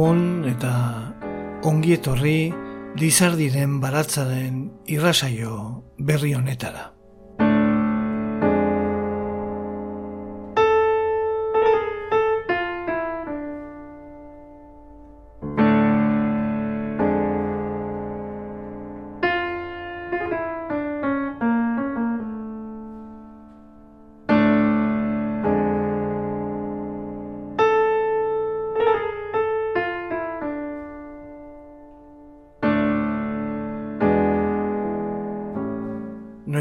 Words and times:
Gabon 0.00 0.46
eta 0.48 0.70
ongietorri 1.68 2.48
dizardiren 2.96 3.74
baratzaren 3.82 4.62
irrasaio 4.88 5.58
berri 5.98 6.32
honetara. 6.32 6.86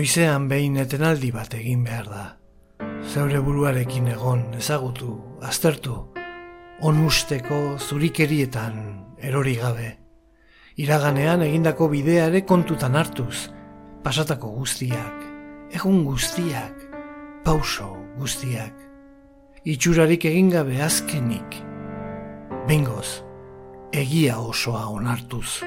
Noizean 0.10 0.48
behin 0.50 0.80
etenaldi 0.82 1.28
bat 1.30 1.52
egin 1.54 1.84
behar 1.86 2.08
da. 2.10 2.22
Zeure 3.14 3.44
buruarekin 3.46 4.08
egon 4.10 4.40
ezagutu, 4.58 5.12
aztertu, 5.46 5.98
onusteko 6.82 7.60
zurikerietan 7.78 8.80
erori 9.22 9.54
gabe. 9.62 9.92
Iraganean 10.82 11.46
egindako 11.46 11.92
bideare 11.94 12.42
kontutan 12.42 12.98
hartuz, 12.98 13.52
pasatako 14.02 14.50
guztiak, 14.56 15.30
egun 15.78 16.02
guztiak, 16.10 16.82
pauso 17.46 17.94
guztiak. 18.18 18.74
Itxurarik 19.62 20.26
egin 20.26 20.50
gabe 20.58 20.82
azkenik, 20.90 21.62
bengoz, 22.66 23.20
egia 23.94 24.42
osoa 24.42 24.88
onartuz. 24.90 25.60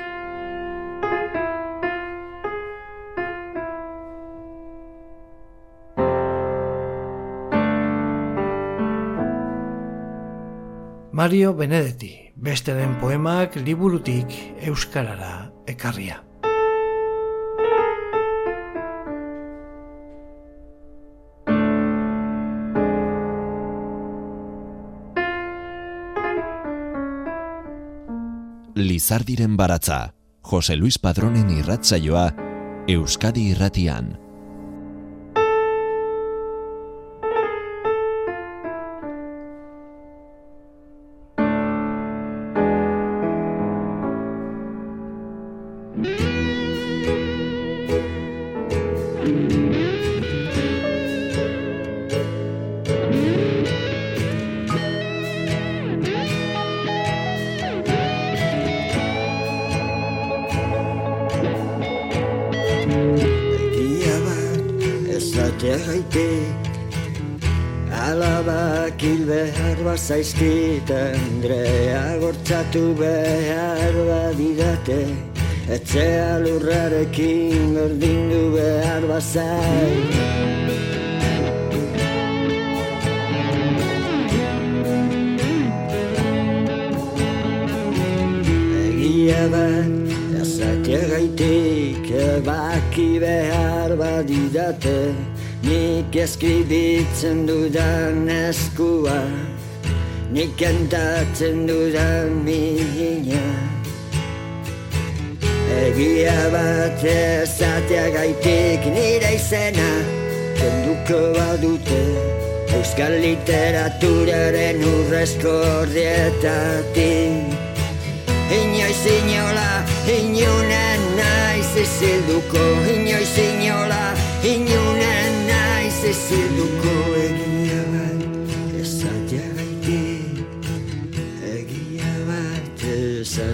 Mario 11.22 11.54
Benedetti, 11.54 12.32
beste 12.34 12.72
den 12.74 12.96
poemak 12.98 13.54
liburutik 13.62 14.32
euskarara 14.66 15.52
ekarria. 15.70 16.16
Lizardiren 28.74 29.54
baratza, 29.56 30.00
Jose 30.42 30.74
Luis 30.74 30.98
Padronen 30.98 31.54
irratzaioa, 31.54 32.26
Euskadi 32.90 33.52
irratian. 33.54 34.16
Gortzatu 72.72 72.94
behar 72.98 73.92
badidate 74.08 75.16
Etxea 75.68 76.38
lurrarekin 76.40 77.74
berdindu 77.74 78.52
behar 78.54 79.02
bazai 79.08 79.92
Egia 88.88 89.48
bat, 89.50 89.92
jazatia 90.32 91.02
gaitik 91.12 92.10
Baki 92.44 93.20
behar 93.20 93.96
badidate 93.96 95.14
Nik 95.62 96.16
eskribitzen 96.16 97.46
dudan 97.46 98.28
eskua 98.28 98.91
Nik 100.32 100.56
kantatzen 100.56 101.66
dudan 101.68 102.40
migina 102.44 103.42
Egia 105.68 106.38
bat 106.54 107.04
ezatea 107.04 108.06
gaitik 108.14 108.86
nire 108.94 109.34
izena. 109.36 109.90
Kenduko 110.56 111.20
badute 111.36 112.00
Euskal 112.78 113.18
literaturaren 113.20 114.80
urrezko 114.94 115.52
ordietatik 115.82 117.52
Inoiz 118.56 119.04
inola, 119.18 119.70
inunen 120.16 121.08
naiz 121.20 121.72
izilduko 121.84 122.64
Inoiz 122.96 123.36
inola, 123.36 124.04
inunen 124.56 125.42
naiz 125.52 125.98
izilduko 126.16 127.01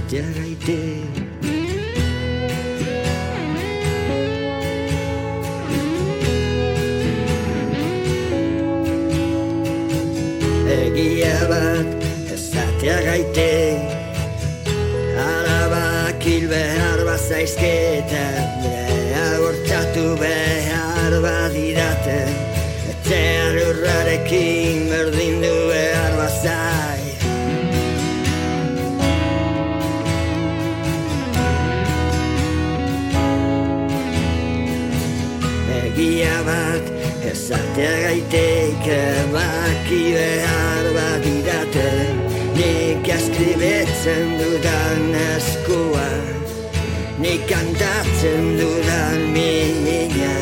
esatea 0.08 0.32
gaite 0.32 0.78
Egia 10.69 11.48
bat 11.48 12.04
esatea 12.32 13.00
gaite. 13.04 13.52
Arabak 15.19 16.22
hil 16.22 16.48
behar 16.48 17.04
bazaizketa 17.04 18.25
Nea 18.64 19.26
gortatu 19.42 20.16
behar 20.20 20.97
Ezatea 37.48 37.92
gaitek 38.04 38.84
baki 39.32 40.00
behar 40.12 40.86
bat 40.92 41.24
idate 41.24 41.92
Nik 42.58 43.08
askribetzen 43.14 44.34
dudan 44.36 45.14
eskua 45.16 46.04
Nik 47.24 47.46
kantatzen 47.48 48.50
dudan 48.58 49.24
mina 49.32 50.34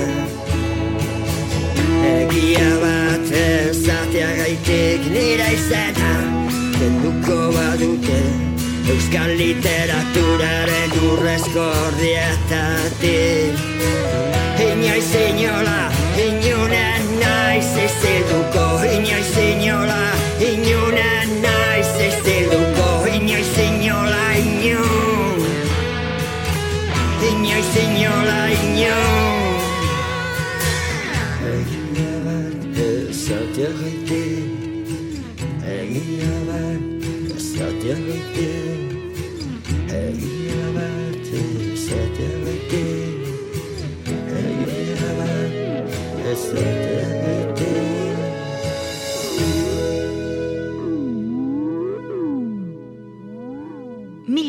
Egia 2.10 2.72
bat 2.82 3.30
ezatea 3.42 4.30
gaitek 4.40 5.06
nira 5.14 5.46
izena 5.54 6.14
Kenduko 6.74 7.38
badute 7.54 8.18
Euskal 8.96 9.30
literaturaren 9.44 10.98
urrezko 11.12 11.70
ordietatik 11.86 13.62
Inoiz 14.66 15.12
inola, 15.14 15.78
inunen 15.78 15.95
naiz 18.16 18.24
ezilduko 18.24 18.64
Inoiz 18.96 19.36
inola, 19.36 20.02
inunen 20.40 21.28
naiz 21.42 21.92
ezilduko 22.06 22.88
Inoiz 23.14 23.58
inola, 23.58 24.36
inun 24.36 25.40
Inoiz 27.30 27.74
inola, 27.82 28.40
inun 28.62 29.54
Egia 31.52 32.14
bat 32.24 32.78
ezatea 32.86 33.70
gaite 33.80 34.24
Egia 35.76 36.36
bat 36.48 36.82
ezatea 37.36 37.96
gaite 38.06 38.48
Egia 40.00 40.66
bat 40.78 41.26
ezatea 41.44 42.34
gaite 42.44 42.84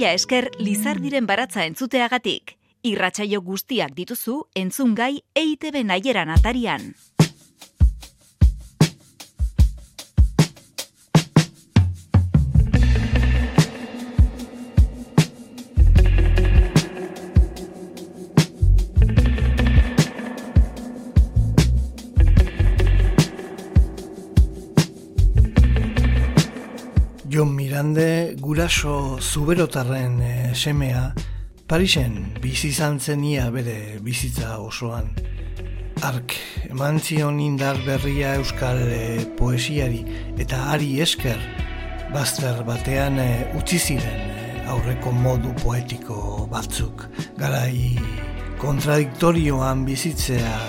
Mila 0.07 0.15
esker 0.15 0.45
Lizardiren 0.57 1.25
baratza 1.27 1.65
entzuteagatik. 1.67 2.53
Irratsaio 2.87 3.41
guztiak 3.43 3.91
dituzu 3.97 4.37
entzungai 4.61 5.11
EITB 5.35 5.81
naieran 5.91 6.31
atarian. 6.31 6.93
Guraso 28.67 29.17
zuberotarren 29.21 30.19
e, 30.19 30.31
semea 30.53 31.13
Parisen 31.71 32.33
bizi 32.43 32.73
izan 32.73 32.97
zenia 32.99 33.45
bere 33.49 33.95
bizitza 34.03 34.57
osoan. 34.59 35.07
Ark 36.03 36.35
eman 36.67 36.99
zion 36.99 37.39
indar 37.39 37.79
berria 37.85 38.33
euskal 38.41 38.81
e, 38.91 39.23
poesiari 39.39 40.01
eta 40.43 40.59
ari 40.73 40.99
esker 41.05 41.39
bazter 42.11 42.59
batean 42.67 43.21
e, 43.23 43.29
utzi 43.55 43.79
ziren 43.79 44.67
aurreko 44.75 45.15
modu 45.15 45.55
poetiko 45.63 46.19
batzuk. 46.51 47.07
Garai 47.39 47.95
kontradiktorioan 48.59 49.87
bizitzea 49.87 50.59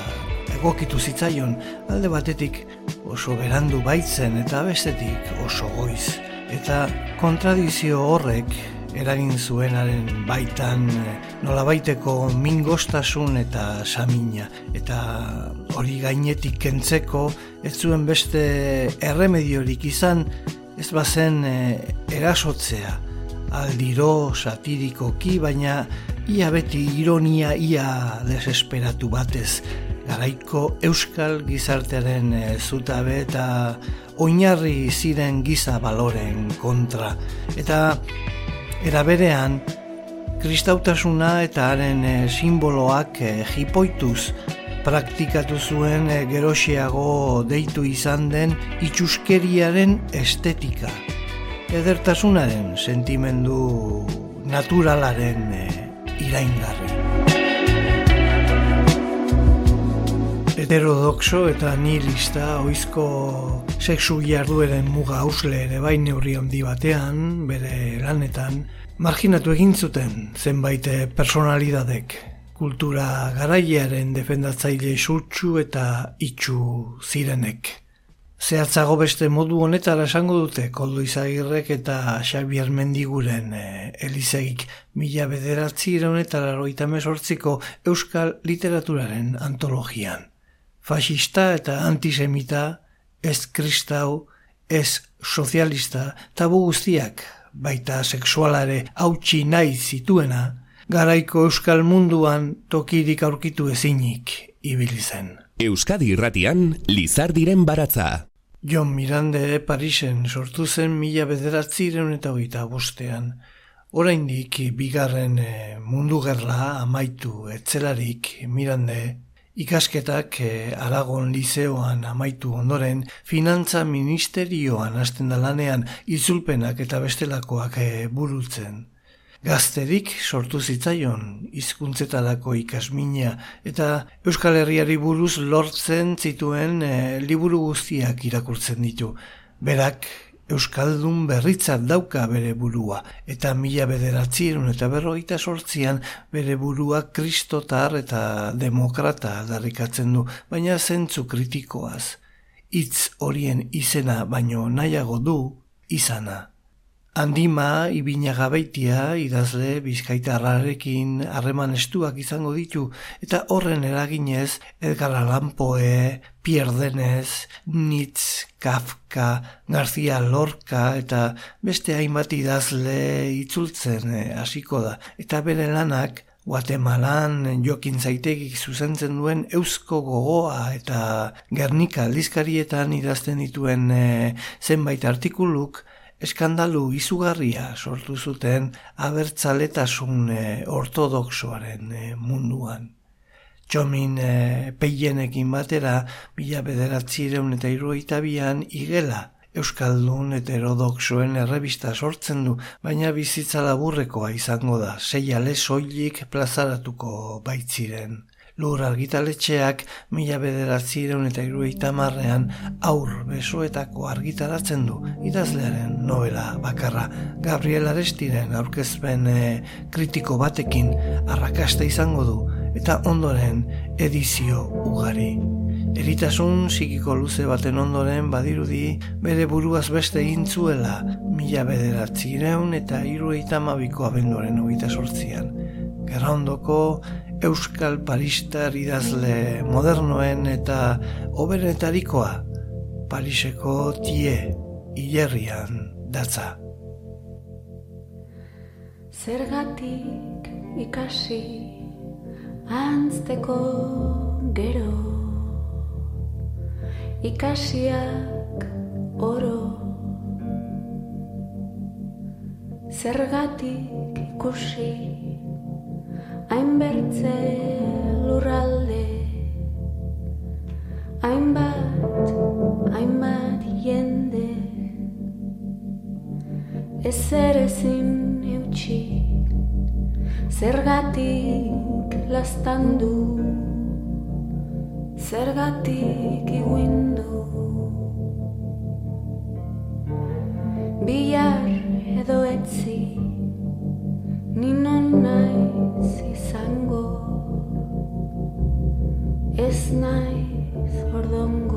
egokitu 0.61 1.03
zitzaion 1.03 1.59
alde 1.91 2.15
batetik 2.15 2.63
oso 3.11 3.35
berandu 3.43 3.83
baitzen 3.83 4.39
eta 4.47 4.63
bestetik 4.71 5.39
oso 5.51 5.75
goiz 5.75 6.28
eta 6.53 6.87
kontradizio 7.21 8.01
horrek 8.15 8.53
eragin 8.99 9.37
zuenaren 9.39 10.07
baitan 10.27 10.89
eh, 10.91 11.17
nolabaiteko 11.45 12.31
mingostasun 12.41 13.37
eta 13.41 13.85
samina. 13.85 14.49
Eta 14.75 14.99
hori 15.77 15.99
gainetik 16.03 16.59
kentzeko 16.63 17.29
ez 17.63 17.75
zuen 17.77 18.07
beste 18.09 18.43
erremediorik 19.05 19.85
izan 19.91 20.25
ez 20.79 20.91
bazen 20.95 21.43
e, 21.45 21.59
erasotzea. 22.15 22.95
Aldiro 23.59 24.35
satirikoki 24.37 25.39
baina 25.41 25.81
ia 26.29 26.51
beti 26.53 26.83
ironia 27.01 27.55
ia 27.57 27.87
desesperatu 28.29 29.09
batez. 29.13 29.63
Garaiko 30.09 30.79
euskal 30.85 31.43
gizartearen 31.49 32.33
e, 32.33 32.45
zutabe 32.59 33.23
eta 33.25 33.47
oinarri 34.19 34.91
ziren 34.91 35.43
giza 35.47 35.79
baloren 35.83 36.49
kontra. 36.61 37.15
Eta 37.57 37.99
eraberean, 38.87 39.59
kristautasuna 40.43 41.43
eta 41.47 41.73
haren 41.73 42.05
e, 42.07 42.15
simboloak 42.31 43.21
e, 43.23 43.33
jipoituz 43.55 44.31
praktikatu 44.87 45.59
zuen 45.59 46.07
e, 46.15 46.23
geroxiago 46.31 47.43
deitu 47.49 47.85
izan 47.87 48.29
den 48.33 48.55
itxuskeriaren 48.87 49.99
estetika. 50.15 50.93
Edertasunaren 51.75 52.77
sentimendu 52.79 54.07
naturalaren 54.49 55.53
iraingarri. 56.23 57.08
Heterodoxo 60.69 61.47
eta 61.49 61.71
nihilista 61.81 62.59
oizko 62.61 63.05
sexu 63.81 64.19
jardueren 64.21 64.91
muga 64.93 65.23
ausle 65.25 65.63
ere 65.65 65.79
bai 65.81 65.95
neurri 65.97 66.35
handi 66.37 66.61
batean, 66.61 67.47
bere 67.49 67.97
lanetan, 68.03 68.59
marginatu 69.01 69.55
egin 69.55 69.73
zuten 69.73 70.29
zenbait 70.37 70.91
personalidadek. 71.17 72.19
Kultura 72.53 73.09
garailearen 73.39 74.13
defendatzaile 74.13 74.93
sutsu 74.99 75.57
eta 75.65 75.87
itxu 76.21 76.61
zirenek. 77.01 77.73
Zehatzago 78.37 79.01
beste 79.01 79.33
modu 79.33 79.65
honetara 79.65 80.05
esango 80.05 80.37
dute 80.45 80.69
Koldo 80.69 81.01
Izagirrek 81.01 81.73
eta 81.81 82.19
Xabier 82.21 82.69
Mendiguren 82.69 83.55
e, 83.57 83.69
Elizegik 84.05 84.69
mila 85.01 85.33
bederatzi 85.33 85.97
ironetara 85.97 86.59
roita 86.61 86.87
mesortziko 86.87 87.57
Euskal 87.89 88.43
Literaturaren 88.45 89.39
antologian 89.41 90.28
fascista 90.89 91.53
eta 91.59 91.83
antisemita, 91.85 92.81
ez 93.23 93.47
kristau, 93.53 94.29
ez 94.69 95.01
sozialista, 95.21 96.15
tabu 96.35 96.63
guztiak, 96.65 97.25
baita 97.53 98.01
sexualare 98.05 98.87
hautsi 98.95 99.43
nahi 99.45 99.75
zituena, 99.77 100.43
garaiko 100.89 101.45
euskal 101.49 101.85
munduan 101.85 102.55
tokirik 102.73 103.23
aurkitu 103.23 103.69
ezinik 103.69 104.33
ibili 104.63 105.01
zen. 105.03 105.35
Euskadi 105.61 106.13
irratian, 106.15 106.79
Lizardiren 106.89 107.67
baratza. 107.67 108.29
Jon 108.63 108.91
Mirande 108.95 109.61
Parisen 109.67 110.25
sortu 110.27 110.67
zen 110.67 110.97
mila 110.99 111.27
bederatziren 111.29 112.13
eta 112.15 112.33
hogeita 112.33 112.65
bostean. 112.71 113.33
Oraindik 113.93 114.59
bigarren 114.77 115.39
eh, 115.41 115.79
mundu 115.81 116.21
gerla 116.25 116.79
amaitu 116.83 117.49
etzelarik 117.53 118.35
Mirande 118.47 119.28
Ikasketak 119.59 120.37
eh, 120.39 120.71
Aragon 120.79 121.33
Lizeoan 121.35 122.05
amaitu 122.07 122.53
ondoren, 122.55 123.01
Finantza 123.27 123.81
Ministerioan 123.83 124.95
hasten 125.03 125.33
da 125.33 125.39
lanean 125.43 125.83
izulpenak 126.07 126.79
eta 126.85 127.01
bestelakoak 127.03 127.79
eh, 127.83 128.07
burutzen. 128.07 128.85
Gazterik 129.43 130.13
sortu 130.23 130.61
zitzaion 130.63 131.51
hizkuntzetarako 131.51 132.55
ikasmina 132.61 133.33
eta 133.67 133.89
Euskal 134.23 134.61
Herriari 134.61 134.95
buruz 135.03 135.41
lortzen 135.43 136.15
zituen 136.15 136.79
eh, 136.87 137.19
liburu 137.19 137.65
guztiak 137.73 138.23
irakurtzen 138.31 138.79
ditu. 138.87 139.11
Berak 139.59 140.07
Euskaldun 140.49 141.27
berritzat 141.29 141.83
dauka 141.85 142.23
bere 142.27 142.55
burua, 142.57 143.03
eta 143.29 143.53
mila 143.55 143.85
bederatzierun 143.91 144.71
eta 144.73 144.89
berroita 144.89 145.37
sortzian 145.39 146.01
bere 146.33 146.57
burua 146.57 147.03
kristotar 147.13 147.99
eta 148.01 148.23
demokrata 148.57 149.43
darrikatzen 149.49 150.15
du, 150.17 150.25
baina 150.49 150.79
zentzu 150.79 151.27
kritikoaz. 151.29 152.17
Itz 152.71 153.11
horien 153.21 153.67
izena 153.73 154.25
baino 154.25 154.69
nahiago 154.69 155.19
du 155.19 155.39
izana. 155.89 156.47
Handima, 157.19 157.89
ibina 157.91 158.31
gabeitia, 158.31 159.17
idazle, 159.19 159.81
bizkaitarrarekin 159.83 161.25
harreman 161.27 161.73
estuak 161.75 162.21
izango 162.23 162.53
ditu, 162.55 162.85
eta 163.27 163.41
horren 163.51 163.83
eraginez, 163.89 164.61
Edgar 164.79 165.17
Allan 165.19 165.51
Poe, 165.59 166.21
Pierdenez, 166.47 167.49
Nitz, 167.75 168.47
Kafka, 168.63 169.27
García 169.67 170.21
Lorca, 170.23 170.85
eta 171.03 171.35
beste 171.59 171.99
hainbat 171.99 172.39
idazle 172.39 173.01
itzultzen 173.41 174.15
eh, 174.15 174.25
hasiko 174.39 174.85
da. 174.87 174.95
Eta 175.19 175.43
bere 175.43 175.67
lanak, 175.75 176.23
Guatemalan 176.49 177.65
jokin 177.67 177.99
zaitegik 178.01 178.55
zuzentzen 178.57 179.19
duen 179.19 179.43
eusko 179.53 179.99
gogoa 180.07 180.71
eta 180.73 181.01
Gernika 181.51 182.07
aldizkarietan 182.07 182.95
idazten 182.97 183.43
dituen 183.43 183.91
eh, 183.93 184.33
zenbait 184.63 185.05
artikuluk, 185.05 185.83
eskandalu 186.25 186.83
izugarria 186.99 187.73
sortu 187.77 188.17
zuten 188.17 188.71
abertzaletasun 189.09 190.31
e, 190.35 190.45
ortodoxoaren 190.67 191.93
e, 191.93 192.05
munduan. 192.17 192.91
Txomin 193.69 194.15
e, 194.19 194.31
peienekin 194.81 195.51
batera, 195.53 195.99
mila 196.37 196.63
bederatzireun 196.67 197.53
eta 197.59 197.71
iruaita 197.73 198.23
bian, 198.25 198.65
igela, 198.69 199.29
Euskaldun 199.59 200.37
eta 200.37 200.53
erodoxoen 200.55 201.37
errebista 201.41 201.95
sortzen 201.95 202.45
du, 202.47 202.57
baina 202.85 203.11
bizitza 203.17 203.63
laburrekoa 203.65 204.31
izango 204.37 204.77
da, 204.79 204.97
sei 205.01 205.33
ale 205.35 205.55
soilik 205.57 206.27
plazaratuko 206.31 207.41
baitziren 207.47 208.21
lur 208.59 208.83
argitaletxeak 208.83 209.85
mila 210.11 210.39
bederatzireun 210.43 211.29
eta 211.29 211.45
irueita 211.47 211.93
marrean 211.95 212.49
aur 212.91 213.13
besoetako 213.29 214.09
argitaratzen 214.11 214.85
du 214.89 214.99
idazlearen 215.31 215.95
novela 216.09 216.49
bakarra. 216.63 217.07
Gabriel 217.45 217.87
Arestiren 217.93 218.57
aurkezpen 218.59 219.27
e, 219.31 219.43
kritiko 219.95 220.39
batekin 220.43 220.91
arrakasta 221.29 221.87
izango 221.87 222.25
du 222.27 222.39
eta 222.79 222.99
ondoren 223.07 223.63
edizio 223.99 224.67
ugari. 224.91 225.31
Eritasun 225.99 226.67
psikiko 226.69 227.15
luze 227.19 227.47
baten 227.49 227.79
ondoren 227.79 228.29
badirudi 228.31 228.99
bere 229.23 229.47
buruaz 229.51 229.87
beste 229.95 230.21
egin 230.21 230.45
zuela 230.47 230.99
mila 231.39 231.65
bederatzireun 231.69 232.75
eta 232.79 233.05
irueita 233.07 233.63
mabiko 233.63 234.07
abenduaren 234.11 234.59
hogeita 234.63 234.91
sortzian. 234.91 235.55
Gerra 236.09 236.33
ondoko 236.33 236.79
Euskal 237.39 238.01
Paristar 238.03 238.75
idazle 238.75 239.63
modernoen 239.63 240.49
eta 240.51 240.99
oberetarikoa 241.39 242.31
Pariseko 243.09 243.75
tie 244.03 244.33
hilerrian 244.99 245.79
datza. 246.11 246.57
Zergatik 249.15 250.51
ikasi 250.83 251.43
antzteko 252.81 253.59
gero 254.59 254.91
Ikasiak 257.23 258.67
oro 259.31 259.63
Zergatik 262.91 264.19
ikusi 264.27 265.18
hainbertze 266.51 267.37
lurralde. 268.27 269.05
Hainbat, 271.23 272.29
hainbat 272.95 273.63
jende. 273.85 274.49
Ezer 277.09 277.63
ezin 277.65 278.11
eutxi 278.55 279.03
zergatik 280.59 282.19
lastandu. 282.33 283.15
Zergatik 285.29 286.49
iguindu 286.61 287.29
bihar 291.09 291.65
edo 292.21 292.43
etzi 292.45 293.28
ninon 294.61 295.23
naiz 295.23 296.13
izango. 296.35 297.05
Ez 299.67 299.81
naiz 300.03 300.95
ordongo 301.15 301.68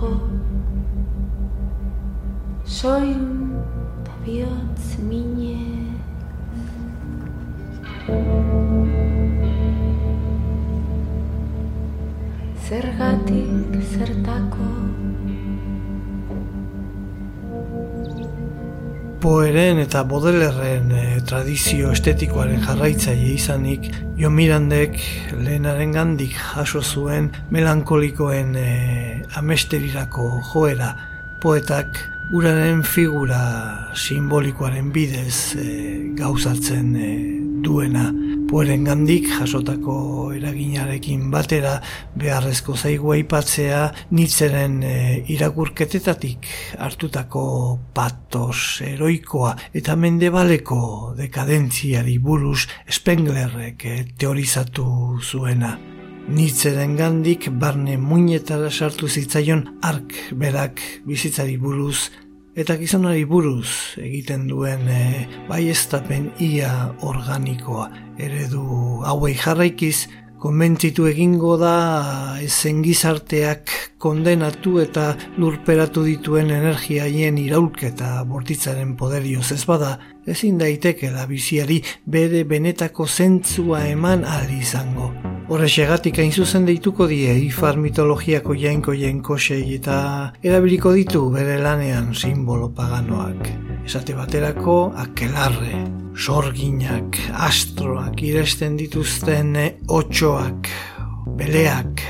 asko 0.00 0.20
Soin 2.64 3.52
da 4.04 4.12
bihotz 4.24 4.98
mine 4.98 5.56
Zergatik 12.68 13.76
zertako 13.92 14.68
Poeren 19.20 19.78
eta 19.78 20.04
Bodelerren 20.04 20.92
tradizio 21.26 21.90
estetikoaren 21.94 22.60
jarraitzaile 22.64 23.34
izanik, 23.34 23.88
Jo 24.20 24.28
Mirandek 24.30 24.98
lehenaren 25.32 25.92
gandik 25.96 26.34
jaso 26.36 26.82
zuen 26.82 27.30
melankolikoen 27.50 28.54
eh, 28.56 29.22
amesterirako 29.40 30.26
joera. 30.52 30.90
Poetak 31.40 31.96
uraren 32.36 32.82
figura 32.84 33.40
simbolikoaren 33.96 34.92
bidez 34.92 35.56
eh, 35.56 36.12
gauzatzen 36.18 36.94
eh, 36.96 37.14
duena. 37.64 38.10
Poeren 38.50 38.82
gandik 38.82 39.28
jasotako 39.30 39.92
eraginarekin 40.34 41.28
batera 41.30 41.76
beharrezko 42.18 42.74
zaigu 42.74 43.12
aipatzea 43.14 43.82
nitzeren 44.18 44.80
e, 44.82 44.94
irakurketetatik 45.30 46.48
hartutako 46.82 47.42
patos 47.94 48.82
eroikoa 48.88 49.52
eta 49.80 49.94
mendebaleko 49.94 50.80
dekadentziari 51.20 52.16
buruz 52.18 52.64
Spenglerrek 52.90 53.86
eh, 53.86 54.00
teorizatu 54.18 54.88
zuena. 55.22 55.76
Nitzeren 56.34 56.96
gandik 56.98 57.46
barne 57.54 58.00
muinetara 58.02 58.70
sartu 58.70 59.06
zitzaion 59.06 59.62
ark 59.86 60.16
berak 60.42 60.82
bizitzari 61.06 61.54
buruz 61.54 62.10
eta 62.60 62.76
gizonari 62.76 63.24
buruz 63.24 63.96
egiten 63.96 64.46
duen 64.50 64.82
e, 64.92 65.26
baiestapen 65.48 66.30
ia 66.44 66.70
organikoa 67.08 67.86
eredu 68.20 68.64
hauei 69.08 69.32
jarraikiz 69.38 70.08
konbentzitu 70.40 71.06
egingo 71.08 71.56
da 71.60 71.74
ezen 72.44 72.82
gizarteak 72.84 73.72
kondenatu 74.00 74.78
eta 74.84 75.10
lurperatu 75.40 76.04
dituen 76.04 76.52
energiaien 76.56 77.40
iraulketa 77.40 78.12
bortitzaren 78.28 78.96
poderioz 79.00 79.50
ez 79.56 79.64
bada 79.68 79.98
ezin 80.26 80.60
daitekela 80.60 81.26
biziari 81.28 81.82
bere 82.06 82.44
benetako 82.44 83.08
zentzua 83.08 83.86
eman 83.92 84.24
ahal 84.24 84.56
izango. 84.60 85.12
Horrexegatik 85.50 86.20
hain 86.22 86.30
zuzen 86.30 86.62
deituko 86.62 87.08
die 87.10 87.32
ifar 87.42 87.74
mitologiako 87.82 88.54
jainko 88.54 88.92
jenkosei 88.94 89.64
eta 89.74 89.96
erabiliko 90.46 90.92
ditu 90.94 91.24
bere 91.34 91.56
lanean 91.58 92.12
simbolo 92.14 92.68
paganoak. 92.76 93.50
Esate 93.82 94.14
baterako 94.14 94.76
akelarre, 95.02 95.82
sorginak, 96.14 97.18
astroak 97.48 98.22
iresten 98.22 98.78
dituzten 98.78 99.58
otxoak, 99.90 100.70
beleak, 101.34 102.06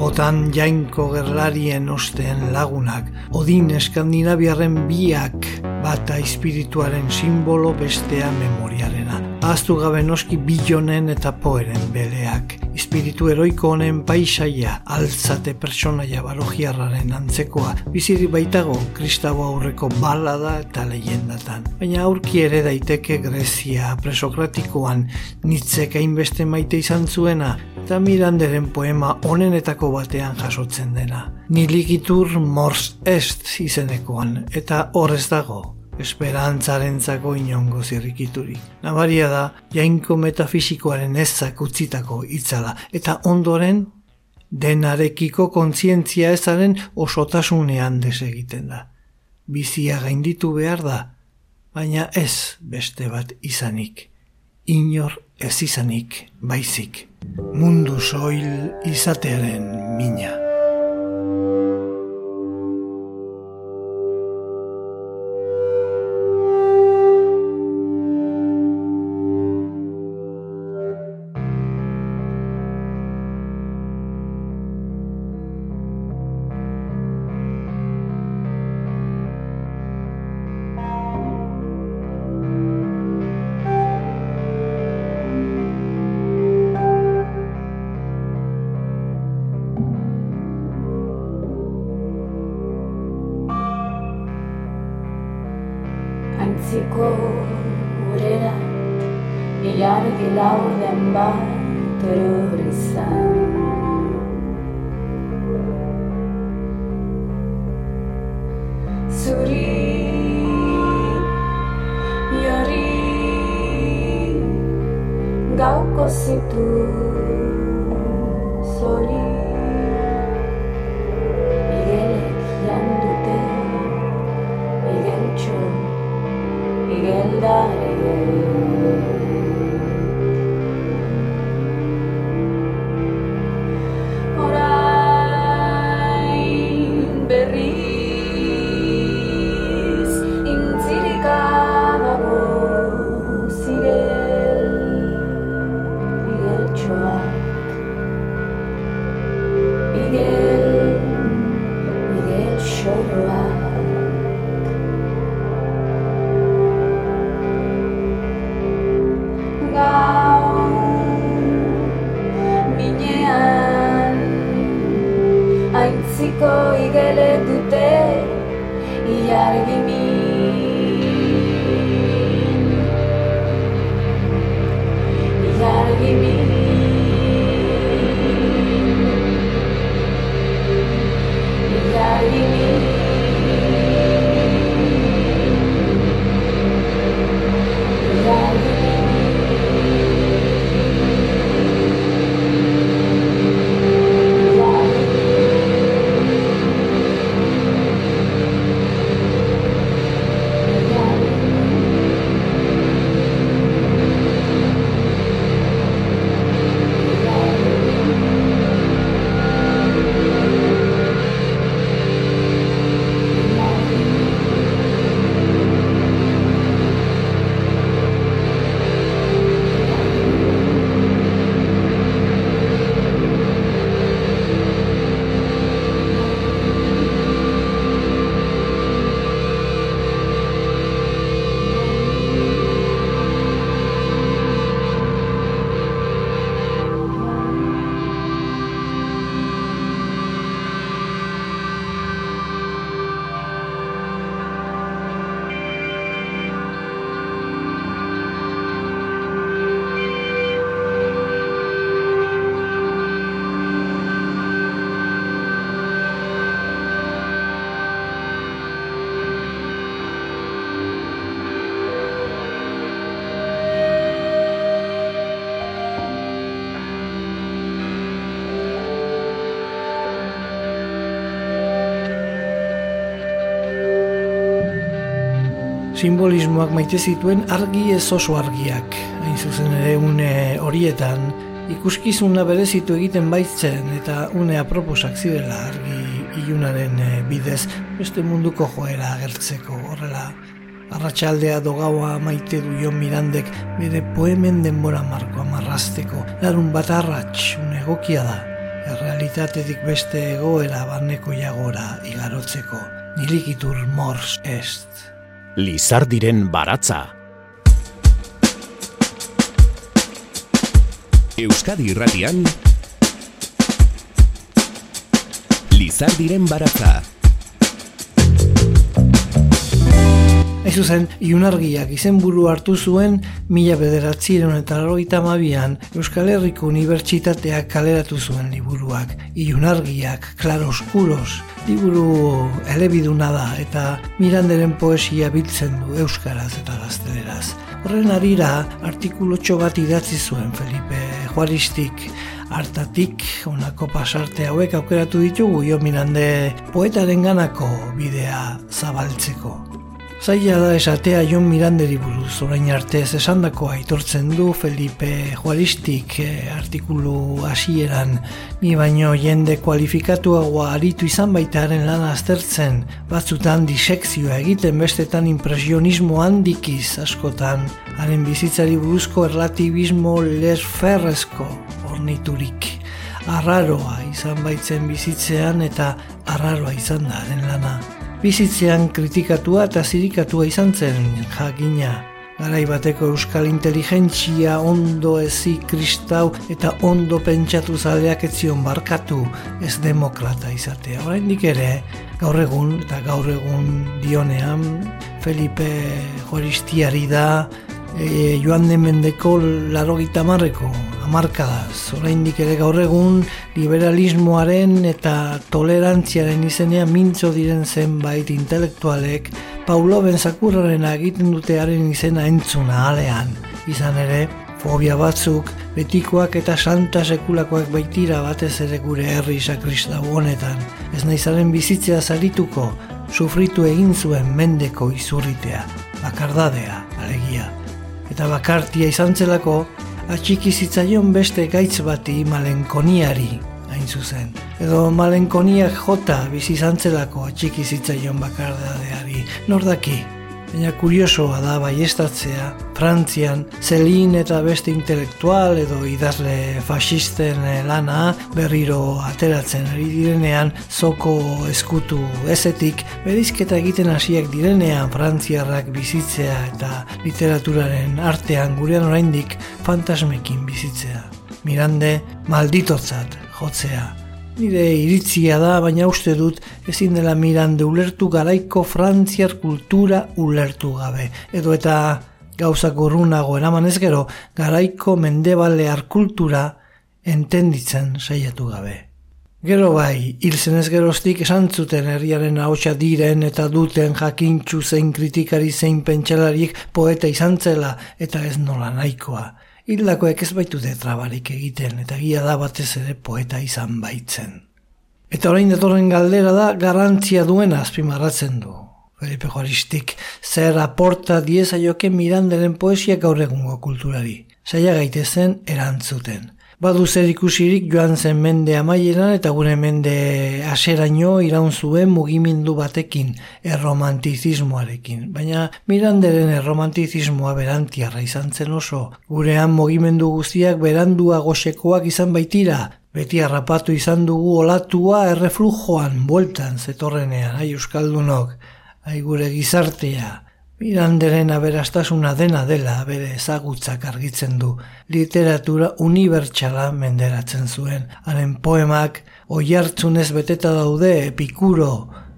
botan 0.00 0.46
jainko 0.56 1.10
gerlarien 1.12 1.92
osteen 1.92 2.54
lagunak, 2.56 3.12
odin 3.36 3.68
eskandinaviarren 3.76 4.86
biak, 4.88 5.52
bata 5.84 6.16
espirituaren 6.24 7.12
simbolo 7.12 7.76
bestea 7.76 8.32
memoriarena. 8.40 9.37
Ahaztu 9.38 9.76
gabe 9.78 10.00
noski 10.02 10.36
bilonen 10.36 11.12
eta 11.12 11.30
poeren 11.38 11.84
beleak. 11.94 12.56
Espiritu 12.74 13.28
eroiko 13.30 13.70
honen 13.72 14.00
paisaia, 14.06 14.72
altzate 14.94 15.54
personaia 15.54 16.24
barojiarraren 16.24 17.12
antzekoa, 17.14 17.76
biziri 17.94 18.26
baitago 18.30 18.74
kristabo 18.98 19.46
aurreko 19.46 19.88
balada 20.00 20.56
eta 20.64 20.84
leyendatan. 20.90 21.64
Baina 21.78 22.02
aurki 22.08 22.42
ere 22.48 22.64
daiteke 22.66 23.20
Grezia 23.22 23.94
presokratikoan 24.02 25.06
nitzek 25.46 25.96
hainbeste 26.02 26.44
maite 26.44 26.82
izan 26.82 27.06
zuena, 27.06 27.54
eta 27.84 28.02
miranderen 28.02 28.68
poema 28.74 29.14
onenetako 29.24 29.94
batean 29.94 30.36
jasotzen 30.42 30.94
dena. 30.98 31.28
Niligitur 31.48 32.40
mors 32.42 32.96
est 33.06 33.58
izenekoan, 33.62 34.44
eta 34.50 34.88
horrez 34.98 35.28
dago, 35.30 35.77
esperantzarentzako 35.98 37.34
inongo 37.36 37.82
zirrikiturik. 37.82 38.58
Nabaria 38.82 39.28
da, 39.28 39.44
jainko 39.74 40.16
metafisikoaren 40.16 41.16
ezak 41.16 41.60
utzitako 41.60 42.22
itzala, 42.24 42.74
eta 42.92 43.20
ondoren 43.24 43.86
denarekiko 44.50 45.48
kontzientzia 45.52 46.32
ezaren 46.32 46.76
osotasunean 46.96 48.00
desegiten 48.00 48.68
da. 48.72 48.86
Bizia 49.46 50.00
gainditu 50.00 50.52
behar 50.56 50.82
da, 50.84 50.98
baina 51.74 52.08
ez 52.14 52.58
beste 52.60 53.08
bat 53.12 53.32
izanik. 53.42 54.08
Inor 54.66 55.20
ez 55.38 55.62
izanik 55.62 56.26
baizik. 56.40 57.06
Mundu 57.54 58.00
soil 58.00 58.74
izatearen 58.84 59.96
mina. 59.96 60.47
Simbolismoak 275.98 276.70
maite 276.70 276.94
zituen 276.94 277.40
argi 277.50 277.88
ez 277.90 278.04
oso 278.14 278.36
argiak. 278.38 278.92
Hain 279.24 279.34
zuzen 279.34 279.72
ere 279.80 279.96
une 279.98 280.28
horietan, 280.62 281.24
ikuskizuna 281.74 282.44
berezitu 282.46 282.94
egiten 282.94 283.32
baitzen 283.32 283.88
eta 283.96 284.28
une 284.38 284.60
aproposak 284.60 285.18
zirela 285.18 285.56
argi 285.72 285.98
ilunaren 286.44 287.02
eh, 287.02 287.18
bidez 287.26 287.64
beste 287.98 288.22
munduko 288.22 288.70
joera 288.76 289.10
agertzeko 289.16 289.80
horrela. 289.90 290.28
Arratxaldea 290.94 291.58
dogaua 291.66 292.14
maite 292.22 292.62
du 292.62 292.78
Jon 292.84 292.94
Mirandek 293.02 293.50
bere 293.82 294.04
poemen 294.14 294.62
denbora 294.62 295.02
markoa 295.02 295.50
marrazteko. 295.50 296.22
Larun 296.46 296.70
bat 296.78 296.94
arratx, 296.94 297.56
une 297.64 297.82
egokia 297.82 298.22
da. 298.22 298.38
Errealitatetik 298.94 299.82
beste 299.90 300.28
egoera 300.38 300.86
barneko 300.94 301.34
jagora 301.34 301.96
igarotzeko. 302.06 302.86
Nilikitur 303.18 303.82
mors 303.98 304.38
est. 304.46 305.08
Lizardiren 305.58 306.52
baratza. 306.54 306.98
Euskadi 311.34 311.88
irratian 311.90 312.44
Lizardiren 315.74 316.46
baratza 316.46 316.92
Ez 320.68 320.74
zuzen, 320.76 321.06
iunargiak 321.24 321.88
izenburu 321.96 322.42
hartu 322.50 322.74
zuen 322.76 323.14
mila 323.48 323.78
bederatziren 323.80 324.50
eta 324.52 324.76
laroita 324.76 325.22
mabian 325.24 325.78
Euskal 325.96 326.26
Herriko 326.28 326.66
Unibertsitateak 326.68 327.70
kaleratu 327.72 328.18
zuen 328.20 328.50
liburuak. 328.52 329.14
Iunargiak, 329.32 330.26
claroscuros, 330.42 331.38
liburu 331.70 332.04
elebiduna 332.74 333.30
da 333.32 333.46
eta 333.62 333.84
Miranderen 334.18 334.74
poesia 334.82 335.30
biltzen 335.32 335.72
du 335.86 335.96
Euskaraz 336.04 336.50
eta 336.60 336.76
gazteleraz. 336.82 337.54
Horren 337.86 338.12
arira, 338.12 338.50
artikulotxo 338.90 339.56
bat 339.62 339.80
idatzi 339.80 340.20
zuen 340.20 340.52
Felipe 340.52 341.00
Juaristik, 341.32 342.10
hartatik 342.52 343.24
honako 343.48 343.88
pasarte 343.96 344.52
hauek 344.52 344.76
aukeratu 344.82 345.24
ditugu 345.24 345.64
jo 345.70 345.80
Mirande 345.80 346.28
poetaren 346.76 347.24
ganako 347.24 347.72
bidea 347.96 348.58
zabaltzeko. 348.68 349.67
Zaila 350.18 350.56
da 350.58 350.70
esatea 350.74 351.20
Jon 351.22 351.44
Miranderi 351.46 351.94
buruz, 352.02 352.40
orain 352.42 352.64
arte 352.74 353.04
ez 353.04 353.12
esandako 353.14 353.68
aitortzen 353.70 354.26
du 354.34 354.48
Felipe 354.50 355.06
Juaristik 355.38 356.16
eh, 356.24 356.48
artikulu 356.50 357.44
hasieran 357.46 358.16
ni 358.60 358.74
baino 358.76 359.12
jende 359.14 359.60
kualifikatuagoa 359.62 360.72
aritu 360.74 361.06
izan 361.06 361.30
baitaren 361.36 361.86
lan 361.86 362.02
aztertzen, 362.08 362.80
batzutan 363.10 363.62
disekzioa 363.68 364.40
egiten 364.42 364.82
bestetan 364.82 365.28
impresionismo 365.30 366.18
handikiz 366.24 366.98
askotan, 367.04 367.62
haren 368.00 368.26
bizitzari 368.26 368.74
buruzko 368.74 369.28
erlatibismo 369.28 370.16
lesferrezko 370.26 371.46
orniturik. 371.92 372.72
Arraroa 373.38 374.00
izan 374.10 374.42
baitzen 374.42 374.90
bizitzean 374.90 375.62
eta 375.62 375.92
arraroa 376.34 376.74
izan 376.74 377.06
da 377.06 377.22
haren 377.22 377.46
lana. 377.52 377.97
Bizitzean 378.18 378.88
kritikatua 378.90 379.68
eta 379.68 379.84
zirikatua 379.86 380.48
izan 380.48 380.72
zen 380.74 381.04
jakina. 381.36 381.92
Garai 382.38 382.64
bateko 382.66 383.12
euskal 383.12 383.46
inteligentzia 383.46 384.56
ondo 384.58 385.12
ezi 385.22 385.52
kristau 385.70 386.32
eta 386.50 386.72
ondo 386.82 387.20
pentsatu 387.22 387.78
zaleak 387.78 388.24
etzion 388.26 388.64
barkatu 388.66 389.20
ez 389.62 389.76
demokrata 389.86 390.50
izatea. 390.50 391.04
Oraindik 391.06 391.46
ere, 391.46 391.70
gaur 392.18 392.42
egun 392.42 392.74
eta 392.80 392.98
gaur 393.06 393.30
egun 393.30 393.72
dionean 394.02 394.66
Felipe 395.22 395.70
Joristiari 396.26 397.06
da 397.06 397.46
e, 397.94 398.38
joan 398.42 398.66
den 398.66 398.82
mendeko 398.82 399.38
laro 399.70 399.94
gitamarreko 400.02 400.97
amarkadaz. 401.08 401.94
Oraindik 401.96 402.38
ere 402.44 402.56
gaur 402.60 402.76
egun 402.82 403.22
liberalismoaren 403.56 404.82
eta 404.90 405.38
tolerantziaren 405.52 406.42
izenean 406.44 406.90
mintzo 406.92 407.30
diren 407.32 407.64
zenbait 407.64 408.28
intelektualek 408.34 409.30
Paulo 409.66 410.02
Benzakurraren 410.04 410.84
egiten 410.90 411.32
dutearen 411.32 411.88
izena 411.92 412.26
entzuna 412.28 412.84
alean. 412.90 413.32
Izan 413.68 413.96
ere, 414.04 414.26
fobia 414.60 414.96
batzuk, 415.00 415.48
betikoak 415.76 416.36
eta 416.42 416.56
santa 416.56 417.04
sekulakoak 417.04 417.70
baitira 417.72 418.20
batez 418.24 418.54
ere 418.66 418.80
gure 418.84 419.06
herri 419.16 419.38
sakristau 419.40 420.02
honetan. 420.12 420.60
Ez 420.96 421.06
naizaren 421.08 421.52
bizitzea 421.54 422.02
zarituko, 422.02 422.70
sufritu 423.12 423.64
egin 423.68 423.94
zuen 423.94 424.34
mendeko 424.36 424.90
izurritea, 424.92 425.64
bakardadea, 426.02 426.82
alegia 427.04 427.48
eta 428.08 428.28
bakartia 428.28 428.88
izan 428.88 429.14
zelako, 429.14 429.62
atxiki 430.08 430.52
zitzaion 430.52 431.12
beste 431.12 431.46
gaitz 431.52 431.80
bati 431.84 432.22
malenkoniari, 432.24 433.30
hain 433.68 433.86
zuzen. 433.86 434.30
Edo 434.60 434.88
malenkoniak 434.90 435.74
jota 435.84 436.22
bizi 436.32 436.54
izan 436.56 436.78
zelako 436.80 437.26
atxiki 437.28 437.64
zitzaion 437.64 438.20
bakardadeari, 438.24 439.24
nordaki, 439.52 439.98
Baina 440.48 440.70
kuriosoa 440.80 441.42
da 441.44 441.58
baiestatzea, 441.60 442.46
Frantzian, 442.78 443.42
zelin 443.60 444.14
eta 444.16 444.38
beste 444.40 444.70
intelektual 444.72 445.58
edo 445.60 445.82
idazle 445.84 446.62
fasisten 446.64 447.42
eh, 447.44 447.58
lana 447.66 448.14
berriro 448.32 448.78
ateratzen 449.04 449.66
ari 449.74 449.84
direnean 449.92 450.54
zoko 450.70 451.18
eskutu 451.50 452.00
ezetik, 452.32 452.86
berizketa 453.04 453.58
egiten 453.60 453.92
hasiak 453.92 454.32
direnean 454.32 454.88
Frantziarrak 454.94 455.68
bizitzea 455.74 456.40
eta 456.48 456.72
literaturaren 457.04 458.00
artean 458.00 458.56
gurean 458.56 458.88
oraindik 458.88 459.36
fantasmekin 459.68 460.46
bizitzea. 460.48 461.04
Mirande, 461.44 461.98
malditotzat 462.32 463.20
jotzea, 463.36 463.84
Nire 464.38 464.68
iritzia 464.70 465.40
da, 465.42 465.56
baina 465.58 465.88
uste 465.90 466.12
dut 466.14 466.36
ezin 466.70 466.94
dela 466.94 467.16
mirande 467.18 467.64
ulertu 467.66 468.06
garaiko 468.12 468.62
frantziar 468.62 469.32
kultura 469.42 470.04
ulertu 470.22 470.70
gabe. 470.76 471.08
Edo 471.34 471.56
eta 471.56 471.74
gauzak 472.38 472.78
urrunago 472.78 473.34
eraman 473.40 473.66
ez 473.66 473.80
gero, 473.82 474.04
garaiko 474.38 474.94
mendebalear 474.94 475.88
kultura 475.90 476.44
entenditzen 477.02 477.96
saiatu 477.98 478.46
gabe. 478.52 478.76
Gero 479.42 479.72
bai, 479.74 480.14
hil 480.22 480.38
zenez 480.38 480.68
geroztik 480.70 481.24
esan 481.26 481.50
zuten 481.50 481.90
herriaren 481.90 482.38
ahotsa 482.38 482.76
diren 482.78 483.26
eta 483.26 483.48
duten 483.50 483.98
jakintxu 483.98 484.62
zein 484.62 484.94
kritikari 484.94 485.50
zein 485.50 485.82
pentsalariek 485.82 486.54
poeta 486.72 487.10
izan 487.10 487.40
zela 487.42 487.74
eta 487.98 488.22
ez 488.22 488.36
nola 488.38 488.70
nahikoa. 488.70 489.26
Hildakoek 489.68 490.22
ez 490.24 490.30
baitu 490.32 490.58
trabarik 490.80 491.28
egiten 491.28 491.82
eta 491.82 491.98
gia 492.00 492.22
da 492.24 492.38
batez 492.40 492.70
ere 492.80 492.94
poeta 492.94 493.36
izan 493.38 493.82
baitzen. 493.82 494.30
Eta 495.12 495.28
orain 495.28 495.50
datorren 495.52 495.90
galdera 495.92 496.32
da 496.32 496.54
garantzia 496.54 497.24
duen 497.28 497.52
azpimarratzen 497.52 498.40
du. 498.40 498.54
Felipe 498.98 499.28
Juaristik, 499.28 499.92
zer 500.24 500.56
aporta 500.58 501.20
dieza 501.20 501.58
joke 501.60 501.90
miranderen 501.90 502.56
poesia 502.56 502.96
gaur 502.96 503.20
egungo 503.20 503.58
kulturari. 503.60 504.26
Zaila 504.48 504.72
gaitezen 504.72 505.42
erantzuten. 505.46 506.30
Badu 506.58 506.88
zer 506.90 507.06
ikusirik 507.06 507.68
joan 507.70 507.92
zen 507.94 508.18
mende 508.18 508.56
amaieran 508.58 509.12
eta 509.14 509.30
gure 509.30 509.52
mende 509.54 509.92
aseraino 510.50 511.12
iraun 511.22 511.52
zuen 511.52 511.92
mugimendu 511.94 512.56
batekin, 512.58 513.12
erromantizismoarekin. 513.46 515.04
Baina 515.14 515.44
miranderen 515.70 516.34
erromantizismoa 516.40 517.36
berantiarra 517.38 518.02
izan 518.02 518.34
zen 518.34 518.58
oso. 518.58 518.82
Gurean 519.06 519.54
mugimendu 519.54 520.10
guztiak 520.16 520.58
berandua 520.58 521.22
goxekoak 521.28 521.86
izan 521.86 522.10
baitira, 522.18 522.58
beti 522.90 523.22
harrapatu 523.22 523.70
izan 523.70 524.02
dugu 524.10 524.40
olatua 524.42 525.06
erreflujoan, 525.12 526.08
bueltan 526.10 526.58
zetorrenean, 526.58 527.38
ai 527.38 527.52
euskaldunok, 527.52 528.34
ai 528.82 529.00
gure 529.06 529.30
gizartea. 529.30 530.16
Miranderen 530.58 531.28
aberastasuna 531.30 532.16
dena 532.18 532.40
dela 532.46 532.80
bere 532.86 533.12
ezagutzak 533.14 533.84
argitzen 533.86 534.40
du. 534.40 534.56
Literatura 534.90 535.68
unibertsala 535.84 536.72
menderatzen 536.74 537.46
zuen. 537.46 537.84
Haren 538.02 538.32
poemak 538.42 539.04
oiartzunez 539.28 540.08
beteta 540.16 540.50
daude 540.56 540.90
Epikuro, 541.06 541.70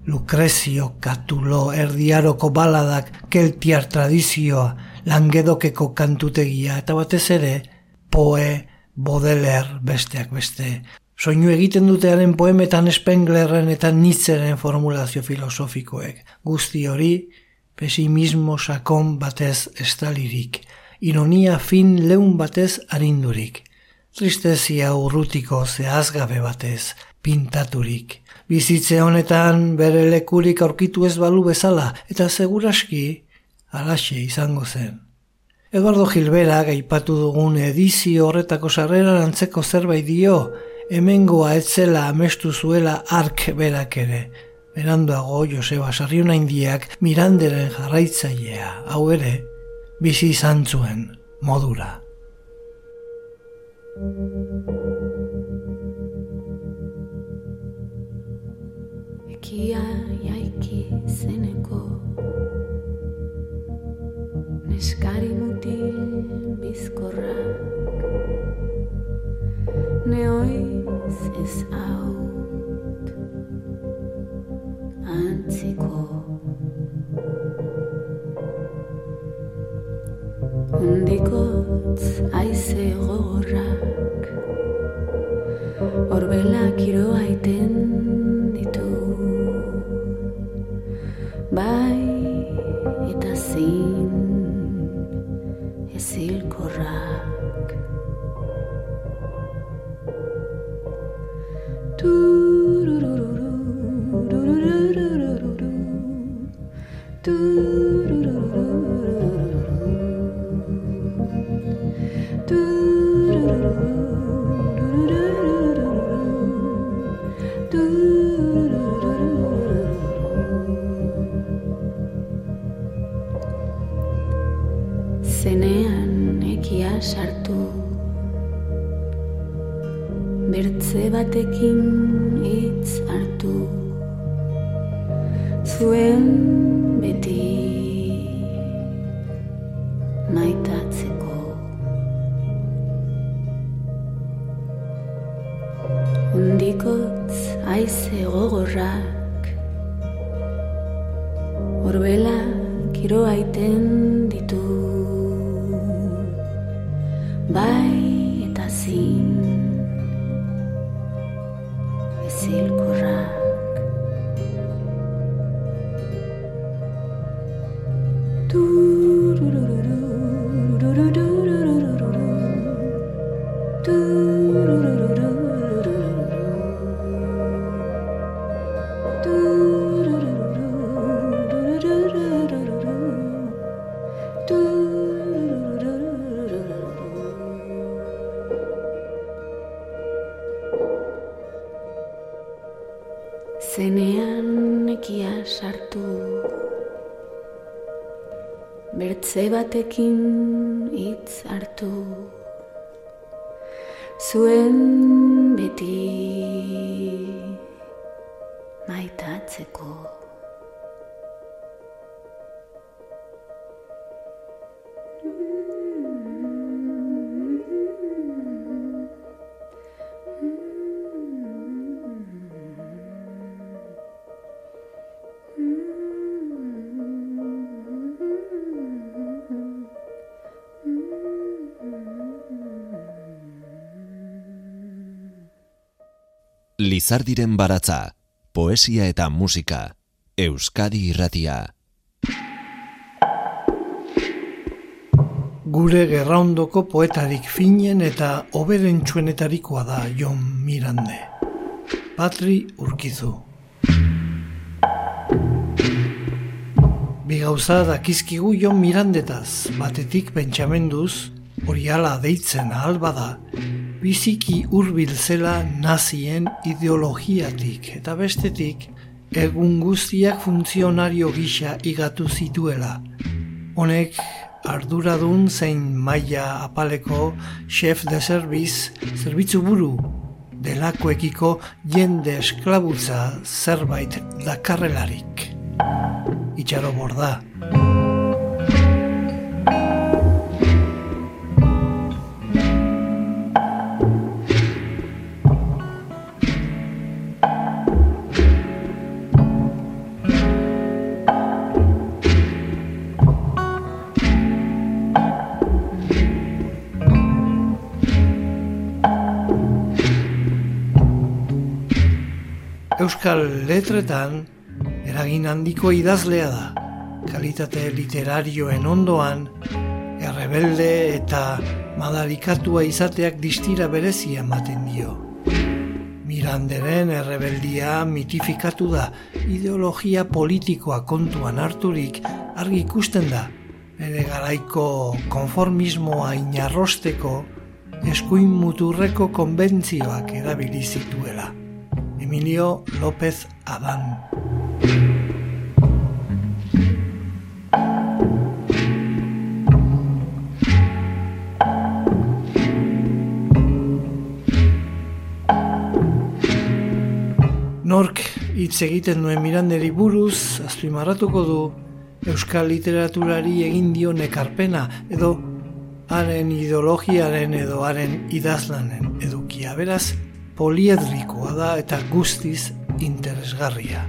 Lucrezio, 0.09 0.95
Catulo, 0.99 1.71
Erdiaroko 1.71 2.49
baladak, 2.49 3.11
Keltiar 3.29 3.85
tradizioa, 3.85 4.65
Langedokeko 5.05 5.91
kantutegia 5.93 6.79
eta 6.81 6.97
batez 6.97 7.27
ere 7.37 7.53
Poe, 8.09 8.49
Baudelaire 8.95 9.77
besteak 9.85 10.33
beste. 10.33 10.81
Soinu 11.13 11.53
egiten 11.53 11.85
dutearen 11.85 12.33
poemetan 12.33 12.89
Spenglerren 12.89 13.69
eta 13.69 13.93
Nietzscheren 13.93 14.57
formulazio 14.57 15.21
filosofikoek. 15.21 16.25
Guzti 16.41 16.87
hori, 16.89 17.13
pesimismo 17.81 18.59
sakon 18.61 19.15
batez 19.17 19.71
estalirik, 19.81 20.59
ironia 21.01 21.55
fin 21.57 21.95
leun 22.05 22.35
batez 22.37 22.75
arindurik, 22.93 23.63
tristezia 24.13 24.91
urrutiko 24.93 25.63
zehazgabe 25.65 26.43
batez 26.43 26.93
pintaturik. 27.25 28.19
Bizitze 28.51 28.99
honetan 29.01 29.63
bere 29.79 30.03
lekurik 30.11 30.61
aurkitu 30.61 31.07
ez 31.09 31.15
balu 31.17 31.41
bezala 31.47 31.87
eta 32.05 32.29
seguraski 32.29 33.23
alaxe 33.73 34.19
izango 34.19 34.65
zen. 34.65 34.99
Eduardo 35.73 36.05
Gilbera 36.05 36.61
gaipatu 36.67 37.17
dugun 37.17 37.57
edizio 37.57 38.27
horretako 38.27 38.69
sarrera 38.69 39.17
antzeko 39.23 39.63
zerbait 39.63 40.05
dio, 40.05 40.37
hemengoa 40.93 41.55
etzela 41.57 42.09
amestu 42.13 42.53
zuela 42.53 42.99
ark 43.09 43.47
berak 43.57 43.97
ere, 44.05 44.23
Beranduago 44.75 45.45
Joseba 45.51 45.91
Sarriuna 45.91 46.33
indiak 46.33 46.85
Miranderen 47.03 47.73
jarraitzailea, 47.75 48.69
hau 48.93 49.09
ere, 49.11 49.33
bizi 49.99 50.29
izan 50.31 50.63
zuen 50.63 51.01
modura. 51.43 51.89
Ekia 59.35 59.83
jaiki 60.23 60.85
zeneko 61.17 61.81
Neskari 64.69 65.33
mutil 65.35 66.55
bizkorrak 66.63 67.59
Neoiz 70.07 71.19
ez 71.43 71.55
hau 71.75 72.10
antziko 75.11 75.97
Undikotz 80.81 82.03
aize 82.41 82.85
gogorrak 82.99 84.23
Horbelak 86.11 86.79
iroaiten 86.87 87.73
ditu 88.55 88.87
Bai 91.57 91.99
eta 93.11 93.35
zin 93.35 94.00
Zenean 107.21 107.37
ekia 126.41 126.97
sartu 127.01 127.53
Bertze 130.49 131.13
batekin 131.13 131.90
aize 147.91 148.15
Bertze 199.81 200.20
Lizardiren 236.91 237.53
baratza, 237.55 238.11
poesia 238.51 239.05
eta 239.07 239.29
musika, 239.31 239.93
Euskadi 240.35 240.99
irratia. 241.13 241.53
Gure 245.77 246.01
gerraondoko 246.09 246.83
poetarik 246.91 247.47
finen 247.47 248.01
eta 248.03 248.31
oberentsuenetarikoa 248.59 249.85
da 249.87 250.01
Jon 250.19 250.41
Mirande. 250.65 251.15
Patri 252.17 252.57
urkizu. 252.75 253.31
Bi 257.29 257.39
gauza 257.45 257.85
dakizkigu 257.87 258.51
Jon 258.65 258.81
Mirandetaz, 258.83 259.71
batetik 259.79 260.33
pentsamenduz, 260.35 261.31
hori 261.63 261.87
ala 261.87 262.17
deitzen 262.19 262.75
ahal 262.75 262.99
bada, 262.99 263.37
biziki 264.01 264.63
hurbil 264.71 265.13
zela 265.13 265.61
nazien 265.81 266.47
ideologiatik 266.65 267.89
eta 267.97 268.15
bestetik 268.17 268.87
egun 269.37 269.79
guztiak 269.79 270.41
funtzionario 270.41 271.29
gisa 271.35 271.77
igatu 271.87 272.27
zituela. 272.27 272.97
Honek 273.75 274.17
arduradun 274.67 275.47
zein 275.49 275.83
maila 276.07 276.47
apaleko 276.65 277.31
chef 277.67 278.03
de 278.09 278.19
serviz 278.21 278.91
zerbitzu 279.15 279.61
buru 279.61 279.93
delakoekiko 280.65 281.59
jende 281.95 282.37
esklabutza 282.41 283.21
zerbait 283.45 284.19
dakarrelarik. 284.45 285.47
Itxaro 286.61 286.93
borda. 286.97 287.39
Letretan 313.71 314.41
eragin 315.07 315.47
handiko 315.47 315.91
idazlea 315.95 316.47
da. 316.51 316.63
Kalitate 317.29 317.85
literarioen 317.95 318.87
ondoan, 318.89 319.45
errebelde 320.19 320.89
eta 321.15 321.43
madarikatua 322.01 322.83
izateak 322.89 323.37
distira 323.43 323.87
berezia 323.93 324.41
ematen 324.43 324.87
dio. 324.89 325.13
Miranderen 326.27 327.13
errebeldia 327.15 328.01
mitifikatu 328.09 328.89
da, 328.95 329.07
ideologia 329.45 330.25
politikoa 330.27 331.01
kontuan 331.07 331.61
harturik 331.61 332.21
argi 332.25 332.83
ikusten 332.83 333.29
da, 333.31 333.45
bere 333.99 334.25
garaiko 334.27 334.85
konformismoa 335.31 336.33
inarrosteko 336.41 337.39
eskuin 338.11 338.51
muturreko 338.65 339.29
konbentzioak 339.35 340.35
erabili 340.41 340.83
zituela. 340.83 341.51
Emilio 342.31 342.85
López 343.01 343.45
Adán. 343.65 344.21
Nork 357.83 358.21
hitz 358.55 358.81
egiten 358.81 359.19
duen 359.19 359.41
Miranderi 359.43 359.91
buruz 359.91 360.61
azpimarratuko 360.63 361.43
du 361.43 361.59
euskal 362.31 362.71
literaturari 362.71 363.65
egin 363.67 363.91
dio 363.91 364.15
ekarpena 364.15 364.87
edo 365.09 365.35
haren 366.07 366.55
ideologiaren 366.55 367.59
edo 367.59 367.83
haren 367.83 368.21
idazlanen 368.31 369.17
edukia. 369.19 369.75
Beraz, 369.75 370.13
poliedrikoa 370.61 371.55
da 371.57 371.69
eta 371.81 371.97
guztiz 372.11 372.69
interesgarria. 373.01 374.03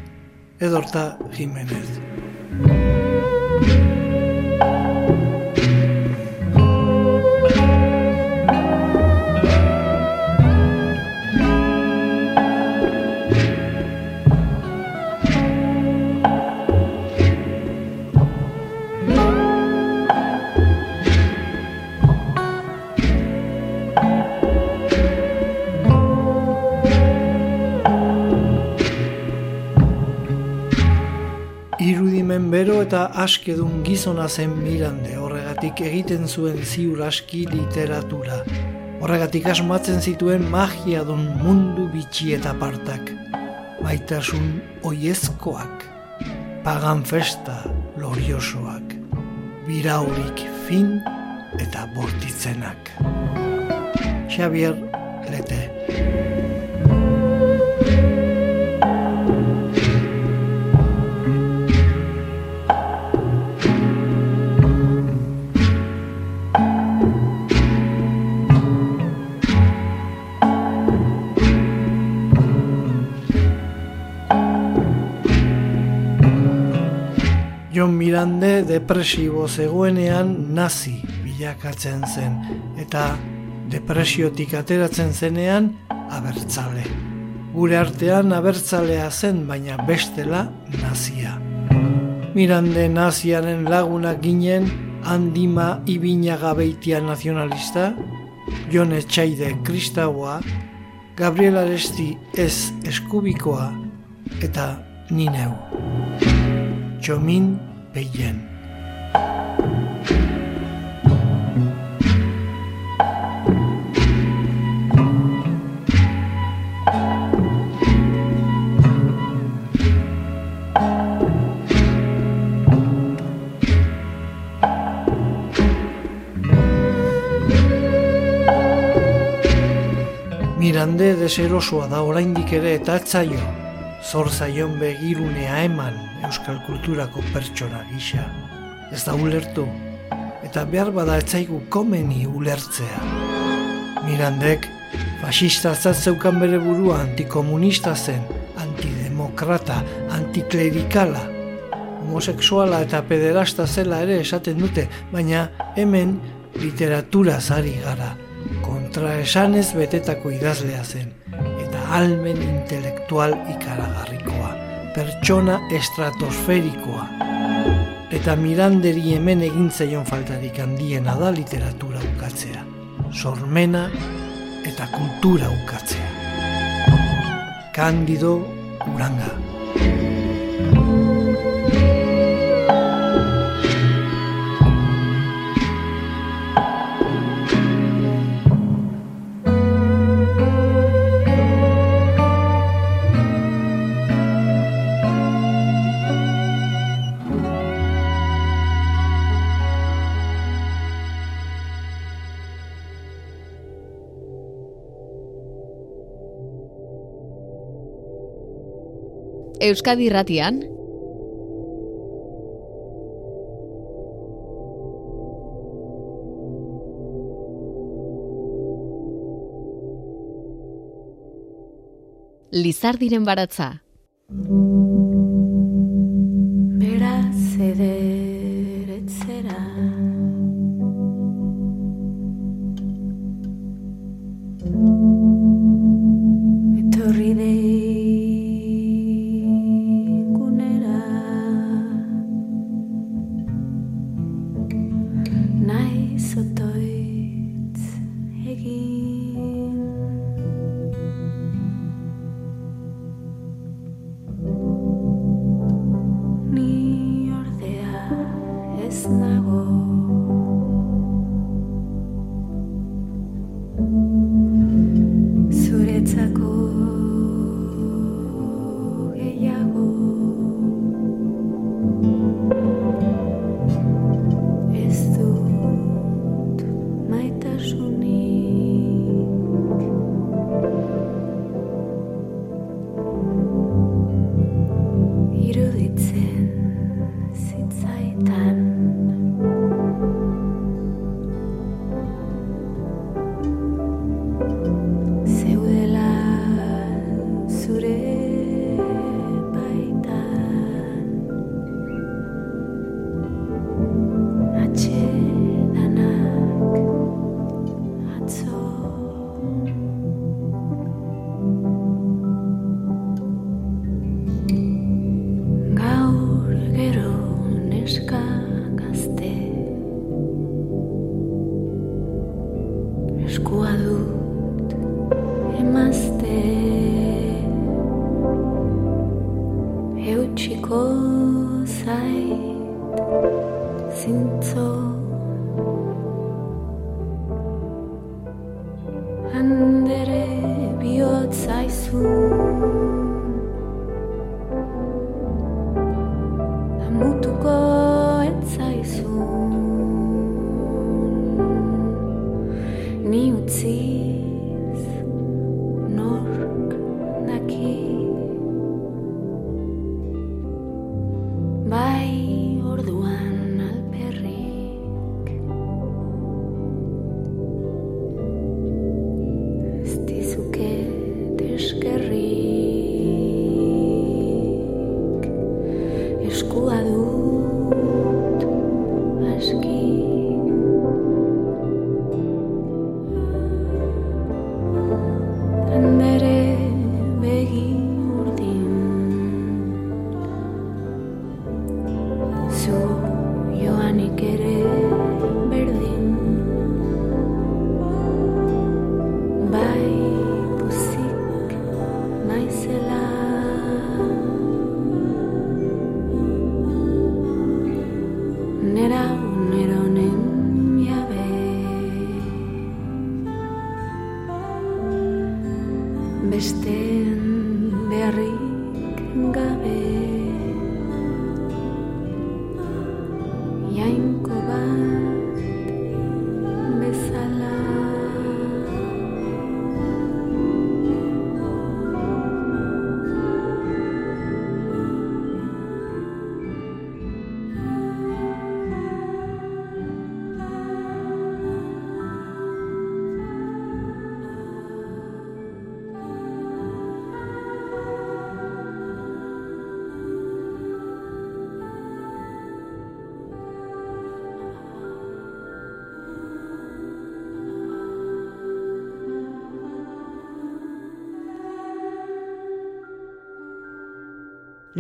Edorta 0.61 1.05
Jimenez. 1.33 1.89
Askedun 33.23 33.83
gizona 33.87 34.27
zen 34.29 34.53
mirande, 34.59 35.15
horregatik 35.21 35.81
egiten 35.87 36.27
zuen 36.27 36.59
ziur 36.65 37.03
aski 37.07 37.45
literatura. 37.51 38.41
Horregatik 39.03 39.47
asmatzen 39.51 40.01
zituen 40.03 40.49
magia 40.51 41.05
dun 41.07 41.23
mundu 41.43 41.87
bitxi 41.93 42.33
eta 42.37 42.55
partak. 42.59 43.13
Maitasun 43.83 44.49
oiezkoak, 44.87 45.87
pagan 46.67 47.03
festa 47.07 47.61
loriosoak, 47.99 48.97
biraurik 49.67 50.43
fin 50.67 50.99
eta 51.63 51.87
bortitzenak. 51.95 52.91
Xavier 54.33 54.75
depresibo 78.73 79.47
zegoenean 79.49 80.33
nazi 80.57 80.95
bilakatzen 81.25 82.05
zen 82.09 82.39
eta 82.81 83.05
depresiotik 83.73 84.55
ateratzen 84.57 85.13
zenean 85.13 85.73
abertzale. 86.13 86.85
Gure 87.53 87.77
artean 87.77 88.33
abertzalea 88.33 89.11
zen 89.11 89.43
baina 89.49 89.77
bestela 89.89 90.47
nazia. 90.81 91.35
Mirande 92.33 92.87
naziaren 92.89 93.67
lagunak 93.69 94.23
ginen 94.25 94.71
handima 95.05 95.83
ibinaga 95.87 96.55
beitia 96.57 97.01
nazionalista, 97.05 97.91
Jon 98.73 98.93
Etxaide 98.97 99.51
kristaua, 99.67 100.39
Gabriel 101.17 101.61
Aresti 101.61 102.15
ez 102.41 102.73
eskubikoa 102.89 103.69
eta 104.41 104.71
ni 105.11 105.29
neu. 105.29 105.53
Txomin 107.03 107.53
Peien. 107.93 108.52
Mirande 130.93 131.23
deserosoa 131.25 131.87
da 131.89 132.03
oraindik 132.05 132.51
ere 132.53 132.75
eta 132.77 132.99
etzaio, 133.01 133.39
zor 134.05 134.29
zaion 134.29 134.75
begirunea 134.77 135.63
eman 135.65 135.95
euskal 136.29 136.59
kulturako 136.67 137.23
pertsona 137.33 137.81
gisa. 137.95 138.27
Ez 138.93 139.01
da 139.07 139.15
ulertu, 139.17 139.65
eta 140.45 140.67
behar 140.69 140.91
bada 140.93 141.17
etzaigu 141.23 141.63
komeni 141.73 142.27
ulertzea. 142.29 143.01
Mirandek, 144.05 144.69
fasista 145.23 145.73
zeukan 145.73 146.45
bere 146.45 146.61
burua 146.61 147.01
antikomunista 147.07 147.97
zen, 147.97 148.29
antidemokrata, 148.61 149.81
antiklerikala, 150.11 151.25
homosexuala 152.03 152.85
eta 152.85 153.01
pederasta 153.09 153.67
zela 153.67 154.05
ere 154.05 154.21
esaten 154.21 154.61
dute, 154.61 154.91
baina 155.11 155.49
hemen 155.75 156.19
literatura 156.61 157.41
zari 157.41 157.79
gara, 157.81 158.13
kontra 158.61 158.82
esanez 159.01 159.73
betetako 159.75 160.31
idazlea 160.31 160.83
zen, 160.85 161.13
eta 161.65 161.81
almen 161.97 162.37
intelektual 162.43 163.33
ikaragarrikoa, 163.55 164.51
pertsona 164.95 165.61
estratosferikoa. 165.73 167.07
Eta 168.13 168.37
miranderi 168.37 169.15
hemen 169.15 169.43
egintzaion 169.43 170.05
faltarik 170.05 170.59
handiena 170.61 171.17
da 171.17 171.31
literatura 171.33 172.01
ukatzea, 172.15 172.65
sormena 173.13 173.89
eta 174.69 174.87
kultura 174.93 175.49
ukatzea. 175.63 176.11
Kandido 177.73 178.37
Uranga. 178.95 179.33
Euskadi 209.63 210.09
Irratian. 210.11 210.57
Lizardiren 222.51 223.25
baratza 223.25 223.71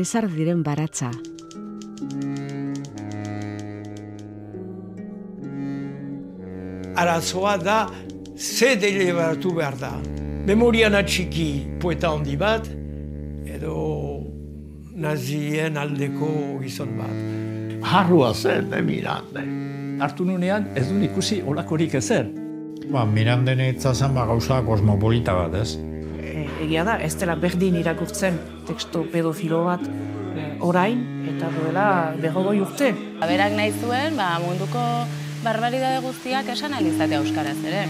Lizar 0.03 0.24
diren 0.26 0.64
baratza. 0.66 1.12
arazoa 7.03 7.53
da 7.57 7.76
ze 8.36 8.74
deliberatu 8.76 9.53
behar 9.55 9.76
da. 9.78 9.90
Memorian 10.46 10.96
atxiki 10.98 11.46
poeta 11.80 12.11
handi 12.11 12.34
bat, 12.36 12.66
edo 13.46 13.76
nazien 15.05 15.78
aldeko 15.78 16.30
gizon 16.64 16.96
bat. 16.98 17.20
Harrua 17.92 18.32
zen, 18.34 18.70
de 18.70 18.80
Mirande. 18.82 19.44
Hartu 20.03 20.26
nunean 20.26 20.66
ez 20.74 20.88
duen 20.88 21.05
ikusi 21.07 21.44
olakorik 21.46 21.94
ezer. 22.00 22.26
Ba, 22.90 23.07
Miranden 23.07 23.62
itzazen 23.68 24.18
ba 24.18 24.26
gauza 24.26 24.59
kosmopolita 24.66 25.38
bat, 25.44 25.55
ez? 25.62 25.76
E, 26.18 26.48
egia 26.66 26.82
da, 26.90 26.98
ez 26.98 27.14
dela 27.22 27.38
berdin 27.46 27.78
irakurtzen 27.84 28.42
teksto 28.68 29.04
pedofilo 29.12 29.64
bat 29.66 29.82
e, 29.86 30.46
orain 30.60 31.02
eta 31.34 31.50
duela 31.56 31.86
berrogoi 32.20 32.60
urte. 32.64 32.92
Berak 33.22 33.56
nahi 33.58 33.74
zuen, 33.80 34.16
ba, 34.18 34.36
munduko 34.42 34.82
barbaridade 35.42 36.00
guztiak 36.04 36.48
esan 36.54 36.74
alizatea 36.78 37.22
euskaraz 37.22 37.58
ere. 37.64 37.86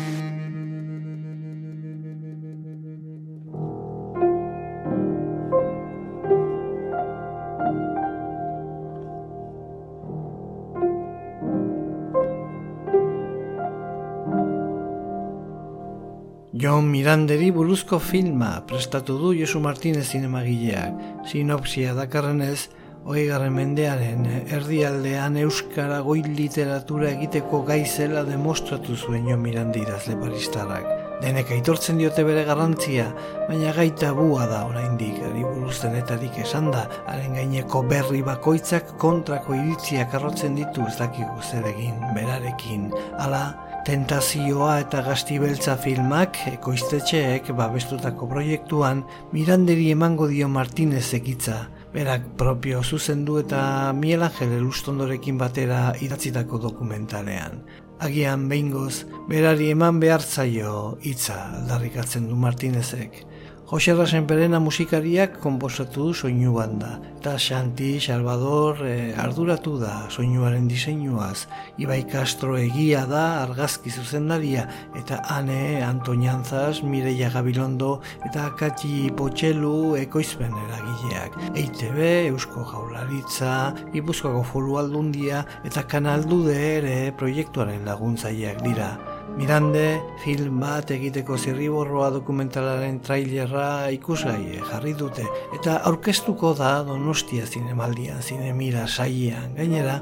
Jon 16.63 16.85
Miranderi 16.93 17.49
buruzko 17.51 17.99
filma 17.99 18.51
prestatu 18.71 19.17
du 19.19 19.33
Josu 19.35 19.59
Martinez 19.59 20.05
zinemagileak. 20.13 21.01
Sinopsia 21.27 21.95
dakarrenez, 21.97 22.69
Oigarren 23.03 23.57
mendearen 23.57 24.29
erdialdean 24.55 25.41
euskara 25.43 25.97
goi 26.07 26.21
literatura 26.23 27.09
egiteko 27.11 27.65
gaizela 27.67 28.23
demostratu 28.29 28.95
zuen 28.95 29.27
jo 29.27 29.35
mirandi 29.43 29.83
idazle 29.83 30.15
paristarrak. 30.21 30.87
Denek 31.25 31.51
aitortzen 31.57 31.99
diote 31.99 32.23
bere 32.27 32.45
garrantzia, 32.47 33.09
baina 33.49 33.75
gaita 33.75 34.13
bua 34.15 34.47
da 34.47 34.63
oraindik 34.69 35.19
ari 35.19 35.43
buruz 35.43 35.83
esan 35.83 36.71
da, 36.71 36.87
haren 37.09 37.35
gaineko 37.35 37.83
berri 37.83 38.23
bakoitzak 38.23 38.97
kontrako 38.99 39.55
iritziak 39.55 40.15
arrotzen 40.15 40.55
ditu 40.55 40.87
ez 40.87 40.97
dakigu 40.99 41.43
zer 41.43 41.67
egin 41.75 41.99
berarekin. 42.15 42.91
Hala, 43.19 43.72
Tentazioa 43.83 44.77
eta 44.79 45.01
gaztibeltza 45.03 45.73
filmak 45.83 46.37
ekoiztetxeek 46.53 47.49
babestutako 47.59 48.29
proiektuan 48.31 49.01
Miranderi 49.35 49.89
emango 49.91 50.29
dio 50.31 50.47
Martinez 50.47 51.09
ekitza. 51.19 51.57
Berak 51.91 52.29
propio 52.39 52.85
zuzendu 52.85 53.41
eta 53.41 53.65
Miel 53.99 54.23
Angel 54.23 54.55
Elustondorekin 54.61 55.41
batera 55.41 55.81
idatzitako 55.99 56.63
dokumentalean. 56.63 57.59
Agian 58.07 58.47
behingoz, 58.53 59.03
berari 59.27 59.73
eman 59.75 59.99
behar 59.99 60.23
zaio 60.23 61.01
hitza 61.03 61.41
aldarrikatzen 61.59 62.31
du 62.31 62.39
Martinezek. 62.39 63.25
Jose 63.73 63.95
Rasenperena 63.97 64.59
musikariak 64.61 65.39
konposatu 65.41 66.11
du 66.11 66.13
soinu 66.13 66.51
banda. 66.53 66.99
Eta 67.17 67.39
Xanti, 67.41 67.95
Salvador 68.05 68.83
e, 68.85 69.15
arduratu 69.17 69.79
da 69.81 70.11
soinuaren 70.13 70.67
diseinuaz. 70.69 71.47
Ibai 71.81 72.03
Castro 72.05 72.59
egia 72.61 73.07
da 73.09 73.23
argazki 73.47 73.89
zuzendaria 73.89 74.67
eta 75.01 75.23
Ane 75.33 75.81
Antonianzas, 75.87 76.83
Mireia 76.83 77.31
Gabilondo 77.33 78.03
eta 78.27 78.51
Katxi 78.61 79.09
Potxelu 79.17 79.97
ekoizpen 80.03 80.53
eragileak. 80.67 81.41
EITB, 81.55 82.29
Eusko 82.35 82.67
Jaularitza, 82.75 83.73
Gipuzkoako 83.97 84.45
Foru 84.53 84.77
Aldundia 84.85 85.47
eta 85.65 85.89
Kanaldude 85.89 86.61
ere 86.77 86.95
proiektuaren 87.17 87.89
laguntzaileak 87.89 88.61
dira. 88.69 88.93
Mirande, 89.33 90.03
film 90.23 90.59
bat 90.61 90.91
egiteko 90.93 91.39
zirriborroa 91.39 92.11
dokumentalaren 92.13 92.99
trailerra 93.07 93.89
ikusgai 93.95 94.59
jarri 94.71 94.93
dute 94.99 95.25
eta 95.57 95.79
aurkeztuko 95.89 96.53
da 96.59 96.73
Donostia 96.87 97.47
zinemaldian, 97.47 98.21
zinemira 98.23 98.85
saiean. 98.87 99.55
Gainera, 99.57 100.01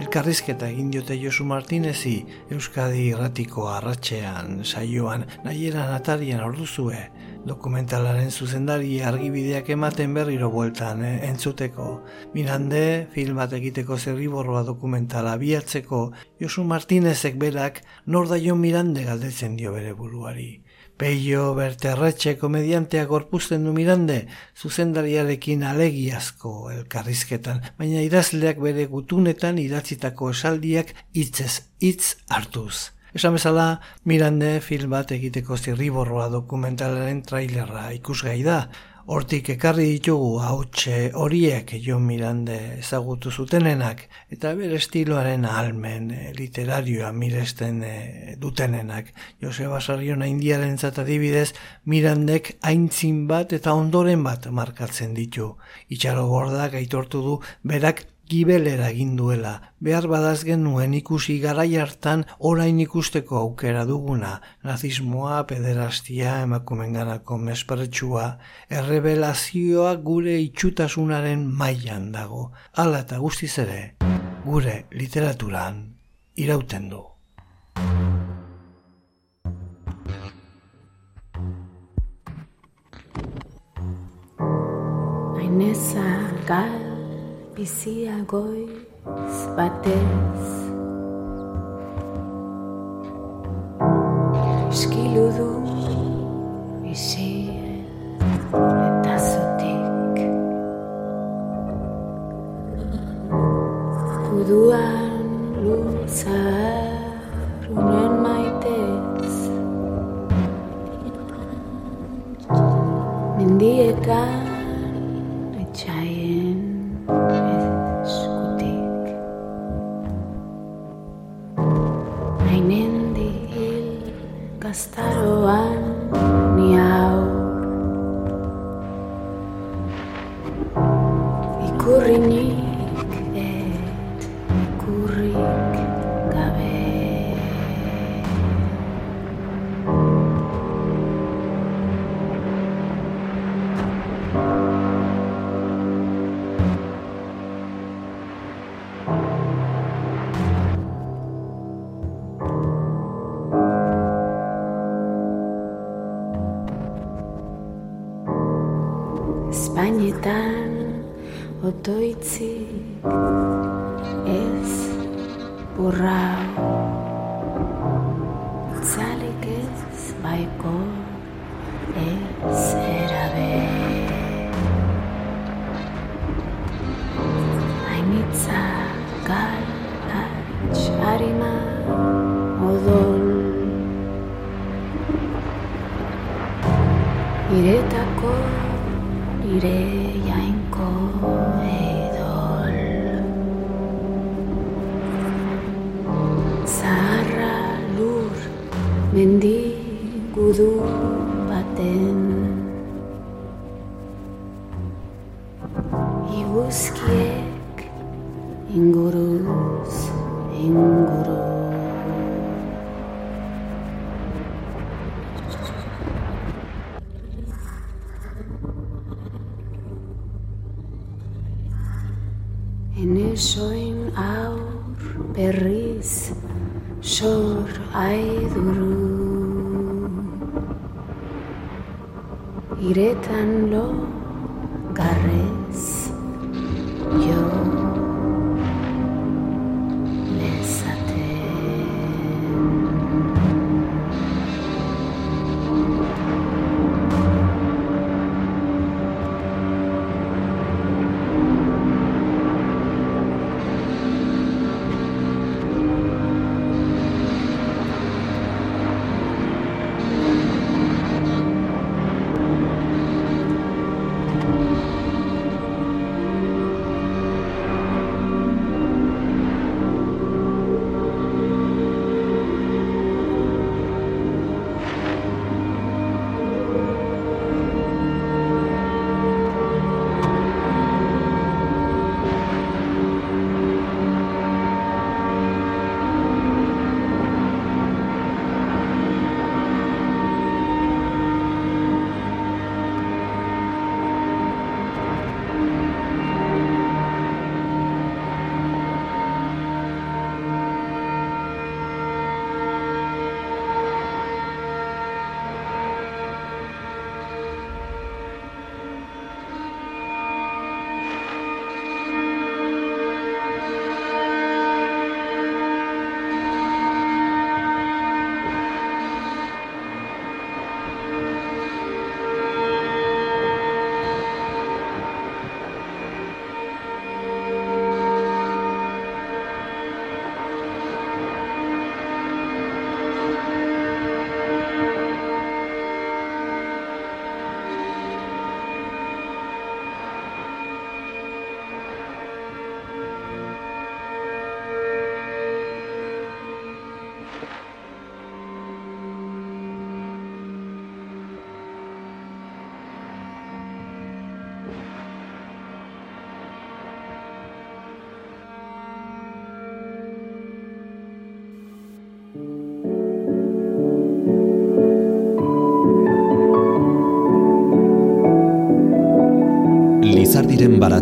elkarrizketa 0.00 0.68
egin 0.72 0.90
diote 0.92 1.16
Josu 1.20 1.44
Martinezi 1.44 2.16
Euskadi 2.50 3.08
irratiko 3.10 3.68
arratxean 3.68 4.62
saioan 4.64 5.26
nahieran 5.44 5.92
atarian 5.94 6.40
orduzue 6.44 7.02
dokumentalaren 7.46 8.30
zuzendari 8.30 9.00
argibideak 9.02 9.70
ematen 9.74 10.14
berriro 10.14 10.50
bueltan 10.50 11.04
eh, 11.04 11.14
entzuteko. 11.28 11.88
Mirande, 12.34 13.08
film 13.14 13.40
bat 13.42 13.52
egiteko 13.58 13.98
zerriborroa 13.98 14.62
dokumentala 14.68 15.36
biatzeko, 15.40 16.02
Josu 16.40 16.64
Martinezek 16.64 17.38
berak 17.38 17.82
nor 18.06 18.28
da 18.30 18.38
jo 18.38 18.56
Mirande 18.56 19.04
galdetzen 19.08 19.56
dio 19.56 19.72
bere 19.74 19.92
buruari. 19.98 20.50
Peio 21.02 21.54
Berterretxe 21.56 22.36
komedianteak 22.38 23.08
gorpuzten 23.10 23.64
du 23.66 23.72
mirande, 23.74 24.18
zuzendariarekin 24.54 25.64
alegiazko 25.66 26.70
elkarrizketan, 26.70 27.62
baina 27.78 28.04
idazleak 28.06 28.60
bere 28.62 28.86
gutunetan 28.92 29.58
idatzitako 29.58 30.30
esaldiak 30.36 30.92
hitzez 31.18 31.54
hitz 31.80 32.18
hartuz. 32.28 32.92
Esan 33.12 33.34
bezala, 33.36 33.80
Mirande 34.08 34.60
film 34.64 34.94
bat 34.96 35.10
egiteko 35.12 35.58
zirriborroa 35.58 36.30
dokumentalaren 36.32 37.20
trailerra 37.28 37.90
ikusgai 37.92 38.40
da, 38.46 38.62
Hortik 39.10 39.48
ekarri 39.56 39.88
ditugu 39.96 40.36
hautxe 40.46 41.10
horiek 41.18 41.72
jo 41.82 41.96
Mirande 41.98 42.58
ezagutu 42.76 43.32
zutenenak 43.34 44.04
eta 44.30 44.52
bere 44.54 44.78
estiloaren 44.78 45.42
almen 45.44 46.12
eh, 46.14 46.28
literarioa 46.36 47.10
miresten 47.10 47.82
eh, 47.82 48.36
dutenenak. 48.38 49.10
Joseba 49.42 49.80
Sarriona 49.80 50.28
indiaren 50.30 50.78
adibidez 50.78 51.50
Mirandek 51.84 52.58
aintzin 52.62 53.26
bat 53.26 53.52
eta 53.52 53.74
ondoren 53.74 54.22
bat 54.22 54.46
markatzen 54.46 55.14
ditu. 55.14 55.56
Itxaro 55.88 56.28
gordak 56.28 56.74
aitortu 56.78 57.22
du 57.26 57.40
berak 57.64 58.06
gibelera 58.28 58.88
egin 58.90 59.16
duela. 59.16 59.54
Behar 59.80 60.06
badaz 60.10 60.44
genuen 60.46 60.94
ikusi 60.94 61.38
garai 61.42 61.76
hartan 61.76 62.24
orain 62.38 62.78
ikusteko 62.80 63.38
aukera 63.38 63.84
duguna. 63.88 64.40
Nazismoa, 64.64 65.42
pederastia, 65.46 66.40
emakumenganako 66.46 67.38
mespertsua, 67.38 68.26
errebelazioa 68.70 69.94
gure 69.96 70.38
itxutasunaren 70.48 71.46
mailan 71.46 72.12
dago. 72.12 72.50
Hala 72.72 73.02
eta 73.06 73.18
guztiz 73.18 73.56
ere, 73.64 73.80
gure 74.44 74.84
literaturan 74.90 75.82
irauten 76.36 76.88
du. 76.92 77.02
Aineza 85.42 86.06
gal 86.48 86.91
bizia 87.62 88.14
goiz 88.26 89.38
batez 89.56 90.46
Eskilu 94.72 95.26
du 95.36 95.46
eta 98.86 99.14
zutik 99.28 100.18
Uduan 104.40 105.22
lutzar 105.62 106.90
unen 107.70 108.12
maitez 108.26 109.38
Mendietan 113.38 114.41
Hainen 122.52 123.16
dihil 123.16 124.12
gaztaroan 124.60 126.01
Sai 228.12 228.44
Guru 228.52 228.92
Iretan 232.88 233.72
lo 233.72 233.84
Garres. 234.92 236.12
Yo 237.24 237.51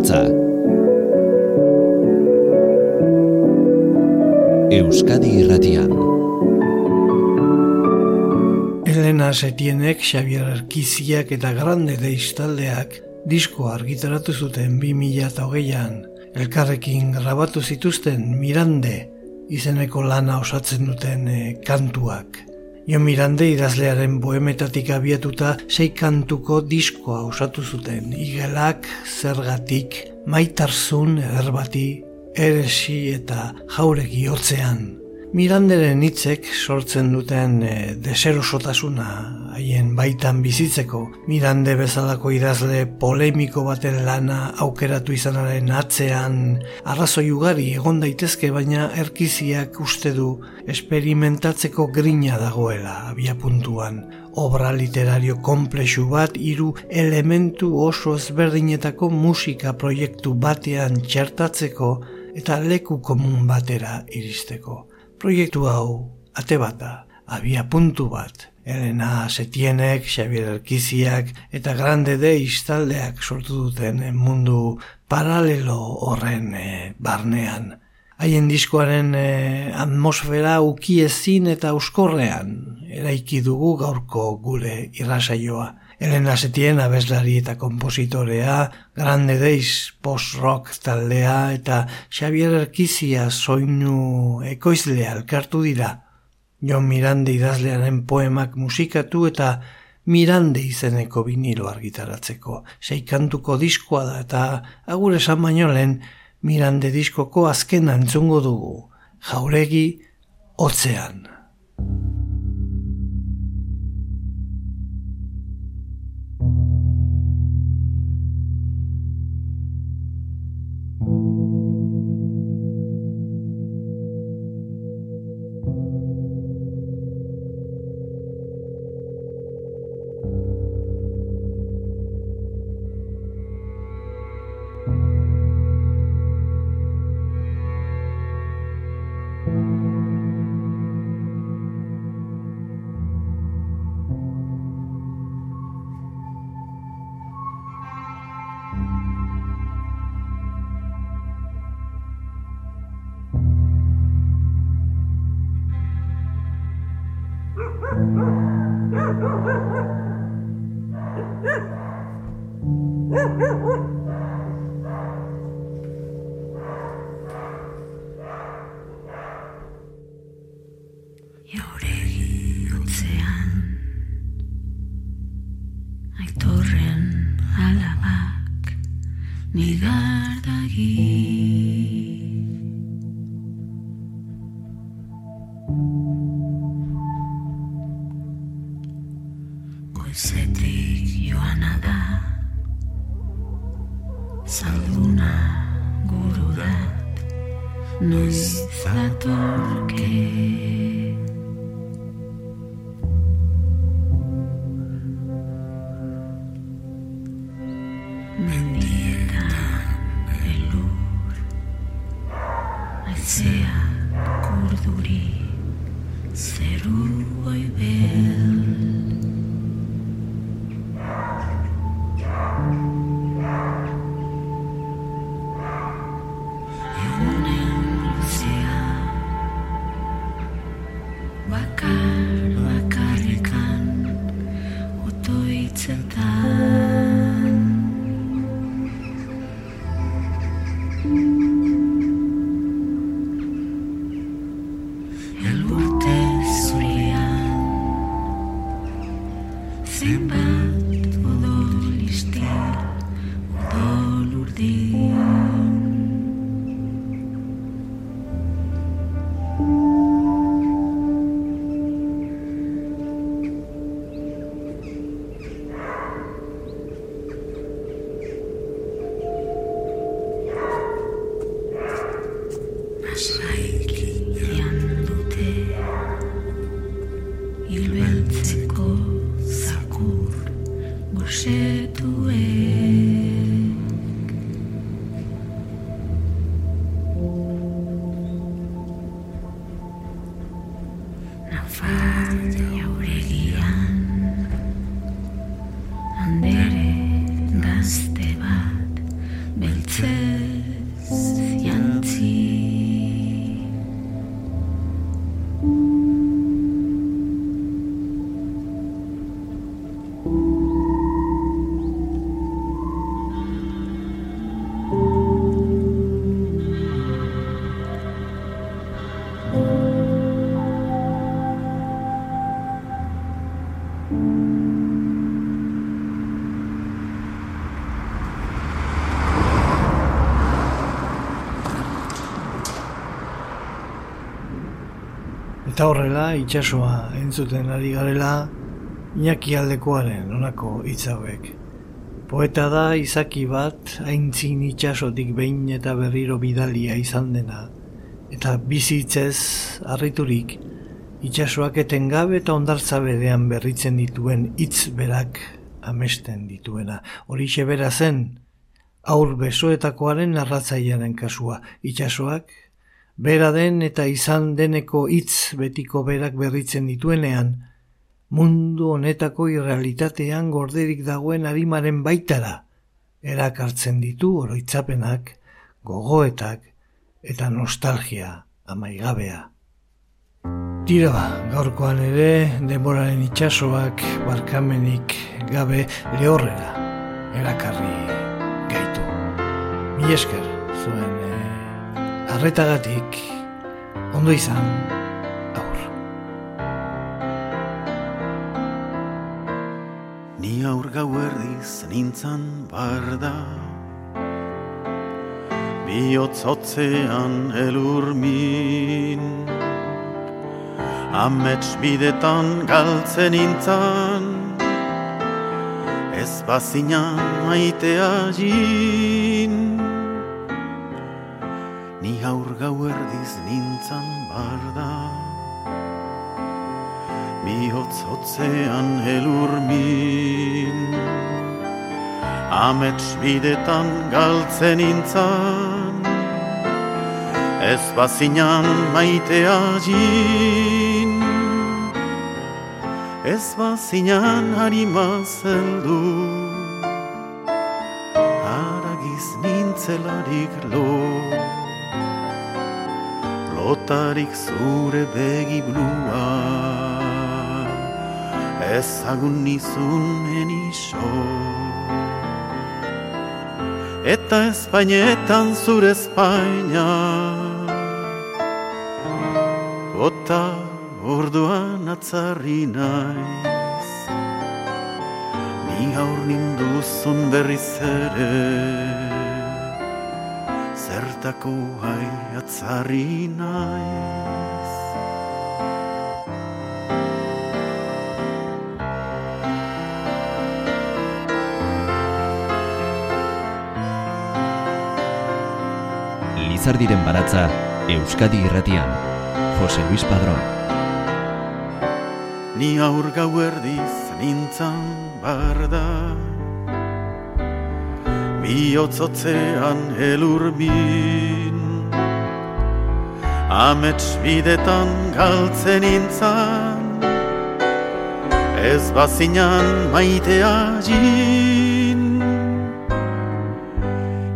Baratza. 0.01 0.25
Euskadi 4.71 5.29
irratian. 5.41 5.91
Elena 8.87 9.31
Setienek, 9.33 10.01
Xavier 10.01 10.47
Arkiziak 10.49 11.31
eta 11.31 11.53
Grande 11.53 11.97
Deistaldeak 12.01 12.97
disko 13.29 13.69
argitaratu 13.69 14.33
zuten 14.33 14.79
2008an. 14.81 16.01
Elkarrekin 16.33 17.11
grabatu 17.19 17.61
zituzten 17.61 18.39
Mirande 18.39 19.07
izeneko 19.49 20.01
lana 20.01 20.39
osatzen 20.39 20.87
duten 20.87 21.27
eh, 21.27 21.59
kantuak. 21.67 22.50
Jo 22.89 22.99
Mirande 22.99 23.45
idazlearen 23.51 24.17
bohemetatik 24.23 24.89
abiatuta 24.89 25.55
sei 25.69 25.91
kantuko 25.93 26.61
diskoa 26.65 27.21
osatu 27.27 27.61
zuten. 27.63 28.13
Igelak, 28.17 28.87
zergatik, 29.05 29.99
maitarzun, 30.25 31.19
erbati, 31.21 32.01
eresi 32.35 33.03
eta 33.13 33.51
jauregi 33.77 34.25
hotzean. 34.31 35.00
Miranderen 35.31 36.01
hitzek 36.03 36.43
sortzen 36.43 37.13
duten 37.13 37.61
e, 37.63 37.75
deserosotasuna 38.03 39.05
haien 39.55 39.93
baitan 39.95 40.41
bizitzeko. 40.43 40.99
Mirande 41.31 41.77
bezalako 41.79 42.33
idazle 42.35 42.81
polemiko 42.99 43.63
baten 43.63 44.01
lana 44.03 44.41
aukeratu 44.65 45.15
izanaren 45.15 45.71
atzean 45.71 46.35
arrazoi 46.83 47.29
ugari 47.31 47.69
egon 47.77 48.03
daitezke 48.03 48.51
baina 48.51 48.89
erkiziak 49.05 49.79
uste 49.87 50.11
du 50.19 50.27
esperimentatzeko 50.75 51.87
grina 51.95 52.35
dagoela 52.43 52.97
abia 53.13 53.39
puntuan. 53.39 54.03
Obra 54.35 54.75
literario 54.75 55.39
komplexu 55.39 56.09
bat 56.11 56.35
hiru 56.35 56.73
elementu 56.89 57.71
oso 57.87 58.19
ezberdinetako 58.19 59.13
musika 59.15 59.77
proiektu 59.79 60.35
batean 60.35 60.99
txertatzeko 61.07 61.97
eta 62.35 62.59
leku 62.67 62.99
komun 62.99 63.47
batera 63.47 64.01
iristeko 64.11 64.90
proiektu 65.21 65.67
hau 65.69 66.09
ate 66.33 66.57
bata, 66.57 67.05
abia 67.29 67.61
puntu 67.69 68.07
bat, 68.09 68.47
Elena 68.65 69.27
Setienek, 69.29 70.07
Xavier 70.09 70.47
Erkiziak 70.55 71.29
eta 71.53 71.75
Grande 71.77 72.15
de 72.17 72.31
Istaldeak 72.41 73.21
sortu 73.21 73.67
duten 73.67 74.01
mundu 74.17 74.79
paralelo 75.09 75.77
horren 76.07 76.55
e, 76.57 76.93
barnean. 76.97 77.75
Haien 78.21 78.49
diskoaren 78.49 79.13
e, 79.17 79.27
atmosfera 79.73 80.59
ukiezin 80.65 81.51
eta 81.53 81.73
euskorrean, 81.75 82.55
eraiki 82.89 83.43
dugu 83.45 83.75
gaurko 83.81 84.35
gure 84.41 84.89
irrasaioa. 84.97 85.69
Elena 86.01 86.33
Setien 86.33 86.79
abeslari 86.81 87.35
eta 87.37 87.53
kompositorea, 87.61 88.55
Grande 88.97 89.35
Days 89.37 89.91
post-rock 90.01 90.71
taldea 90.81 91.51
eta 91.53 91.83
Xavier 92.09 92.55
Erkizia 92.57 93.27
soinu 93.29 94.41
ekoizlea 94.49 95.11
elkartu 95.19 95.61
dira. 95.61 95.91
Jon 96.65 96.87
Mirande 96.89 97.35
idazlearen 97.37 98.01
poemak 98.09 98.57
musikatu 98.57 99.27
eta 99.29 99.51
Mirande 100.09 100.63
izeneko 100.65 101.21
vinilo 101.27 101.69
argitaratzeko. 101.69 102.63
Sei 102.81 103.03
kantuko 103.05 103.59
diskoa 103.61 104.01
da 104.07 104.19
eta 104.25 104.43
agur 104.87 105.13
esan 105.19 105.45
baino 105.45 105.69
lehen 105.69 105.99
Mirande 106.41 106.89
diskoko 106.89 107.45
azken 107.45 107.93
antzungo 107.93 108.41
dugu. 108.41 108.73
Jauregi, 109.29 110.01
otzean. 110.57 111.27
mi 179.53 179.77
guarda 179.79 180.67
guía. 180.73 181.40
Eta 335.81 335.87
horrela, 335.89 336.23
itsasoa 336.37 337.15
entzuten 337.17 337.71
ari 337.73 337.95
garela, 337.95 338.45
Iñaki 339.17 339.55
aldekoaren 339.57 340.27
onako 340.29 340.83
hitz 340.85 341.07
hauek. 341.09 341.47
Poeta 342.29 342.67
da 342.69 342.83
izaki 342.93 343.47
bat, 343.49 343.95
aintzin 344.05 344.61
itsasotik 344.67 345.31
behin 345.33 345.63
eta 345.73 345.95
berriro 345.97 346.37
bidalia 346.37 346.99
izan 347.01 347.33
dena, 347.33 347.63
eta 348.29 348.59
bizitzez 348.61 349.33
harriturik, 349.81 350.53
itsasoak 351.25 351.81
etengabe 351.87 352.37
eta 352.43 352.53
ondartza 352.53 353.01
berean 353.01 353.49
berritzen 353.49 353.97
dituen 353.97 354.51
hitz 354.61 354.91
berak 354.93 355.41
amesten 355.81 356.45
dituena. 356.45 357.01
Horixe 357.25 357.65
bera 357.65 357.89
zen, 357.89 358.27
aur 359.01 359.33
besoetakoaren 359.33 360.37
narratzailearen 360.37 361.17
kasua, 361.25 361.63
itsasoak 361.81 362.53
bera 363.17 363.51
den 363.51 363.81
eta 363.81 364.05
izan 364.07 364.55
deneko 364.55 365.07
hitz 365.07 365.55
betiko 365.57 366.03
berak 366.03 366.35
berritzen 366.39 366.87
dituenean, 366.87 367.53
mundu 368.29 368.93
honetako 368.95 369.49
irrealitatean 369.51 370.51
gorderik 370.51 371.03
dagoen 371.05 371.45
arimaren 371.45 372.01
baitara, 372.03 372.65
erakartzen 373.21 374.01
ditu 374.01 374.37
oroitzapenak, 374.45 375.37
gogoetak 375.83 376.61
eta 377.21 377.49
nostalgia 377.49 378.45
amaigabea. 378.65 379.47
Tira 380.89 381.11
ba, 381.13 381.25
gaurkoan 381.51 381.99
ere, 382.01 382.31
denboraren 382.67 383.21
itsasoak 383.27 384.01
barkamenik 384.25 385.13
gabe 385.51 385.85
lehorrera 386.17 386.71
erakarri 387.37 387.93
gaitu. 388.71 389.05
Mi 389.99 390.13
esker, 390.17 390.47
zuen 390.81 391.13
eh, 391.27 391.60
arretagatik, 392.31 393.17
ondo 394.13 394.31
izan, 394.31 394.67
aur. 395.59 395.79
Ni 400.39 400.53
aur 400.65 400.87
gau 400.95 401.09
erdiz 401.25 401.83
nintzan 401.91 402.45
barda 402.71 403.35
Bihotzotzean 405.85 407.51
elurmin 407.65 409.23
Amets 411.11 411.75
bidetan 411.81 412.63
galtzen 412.65 413.35
nintzan. 413.35 414.23
Ez 416.15 416.39
bazinan 416.47 417.19
maitea 417.43 418.31
jin 418.37 419.90
Ni 422.11 422.25
aur 422.25 422.49
gau 422.59 422.77
erdiz 422.91 423.33
nintzan 423.47 424.07
barda. 424.29 424.91
Bihotz 427.43 427.97
hotzean 428.09 428.89
elurmin 429.15 430.79
Amets 432.67 433.07
bidetan 433.21 433.87
galtzen 434.15 434.79
intzan 434.91 435.95
Ez 437.71 437.85
bazinan 437.95 438.67
maitea 438.93 439.61
jin 439.85 441.13
Ez 443.33 443.45
bazinan 443.59 444.45
harima 444.59 445.09
zeldu 445.39 446.30
Lotarik 453.91 454.31
zure 454.31 455.03
begi 455.11 455.59
blua. 455.67 456.27
Ezagun 458.77 459.43
nizun 459.43 460.51
iso. 460.71 461.09
Eta 464.13 464.39
Espainetan 464.53 465.51
zure 465.63 465.91
Espaina. 465.91 466.87
Ota 470.07 470.45
orduan 471.03 471.91
atzarri 471.91 472.63
naiz. 472.71 473.91
Ni 475.67 475.91
aur 475.99 476.19
ninduzun 476.31 477.27
berriz 477.35 477.69
ere 477.91 479.00
Zertako 481.21 481.53
hai 481.85 482.37
atzarri 482.39 483.29
naiz 483.29 484.71
Lizardiren 496.47 497.05
baratza 497.05 497.45
Euskadi 497.85 498.41
irratian. 498.41 498.89
Jose 499.61 499.85
Luis 499.91 500.01
Padrón. 500.09 500.41
Ni 502.57 502.79
aur 502.81 503.13
gau 503.13 503.29
erdiz 503.45 503.93
nintzan 504.17 504.81
barda 505.21 505.85
Bihotzotzean 508.51 509.79
elurmin 509.95 511.57
Amets 513.49 514.07
bidetan 514.23 514.89
galtzen 515.15 515.81
nintzan 515.85 516.83
Ez 518.71 518.91
bazinan 518.95 519.67
maitea 519.93 520.57
jin 520.87 522.03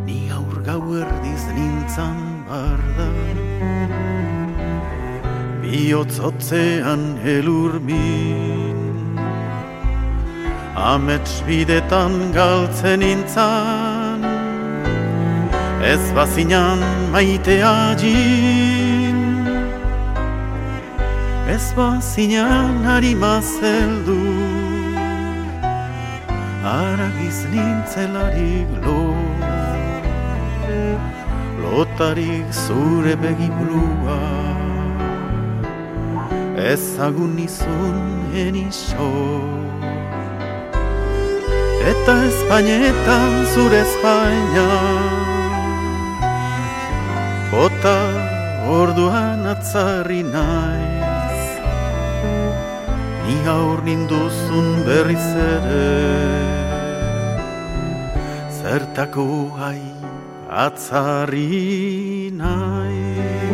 Ni 0.07 0.19
aur 0.37 0.57
gau 0.67 0.85
erdiz 1.01 1.43
nintzan 1.57 2.19
barda 2.47 3.11
Bihotzotzean 5.61 7.03
elurmin 7.35 8.79
Amets 10.93 11.33
bidetan 11.47 12.13
galtzen 12.39 12.99
nintzan 13.03 13.74
Ez 15.85 16.11
bazinan 16.15 16.79
maitea 17.11 17.95
jin 18.01 19.19
Ez 21.55 21.73
bazinan 21.77 22.83
harima 22.83 23.41
zeldu. 23.41 24.17
Aragiz 26.65 27.45
nintzelarik 27.53 28.69
lo. 28.85 29.13
Lotarik 31.61 32.49
zure 32.49 33.15
begi 33.15 33.49
blua. 33.59 34.19
Ezagun 36.71 37.35
nizun 37.35 37.99
eniso 38.33 39.11
Eta 41.91 42.15
Espainetan 42.25 43.45
zure 43.53 43.79
Espainia 43.85 45.14
Ota 47.55 47.99
orduan 48.67 49.47
atzarri 49.47 50.21
naiz. 50.27 51.43
Ni 53.25 53.37
aur 53.47 53.79
ninduzun 53.87 54.67
berriz 54.87 55.29
ere. 55.45 55.87
Zertako 58.59 59.29
hai 59.61 59.81
atzarri 60.65 62.29
naiz 62.43 63.44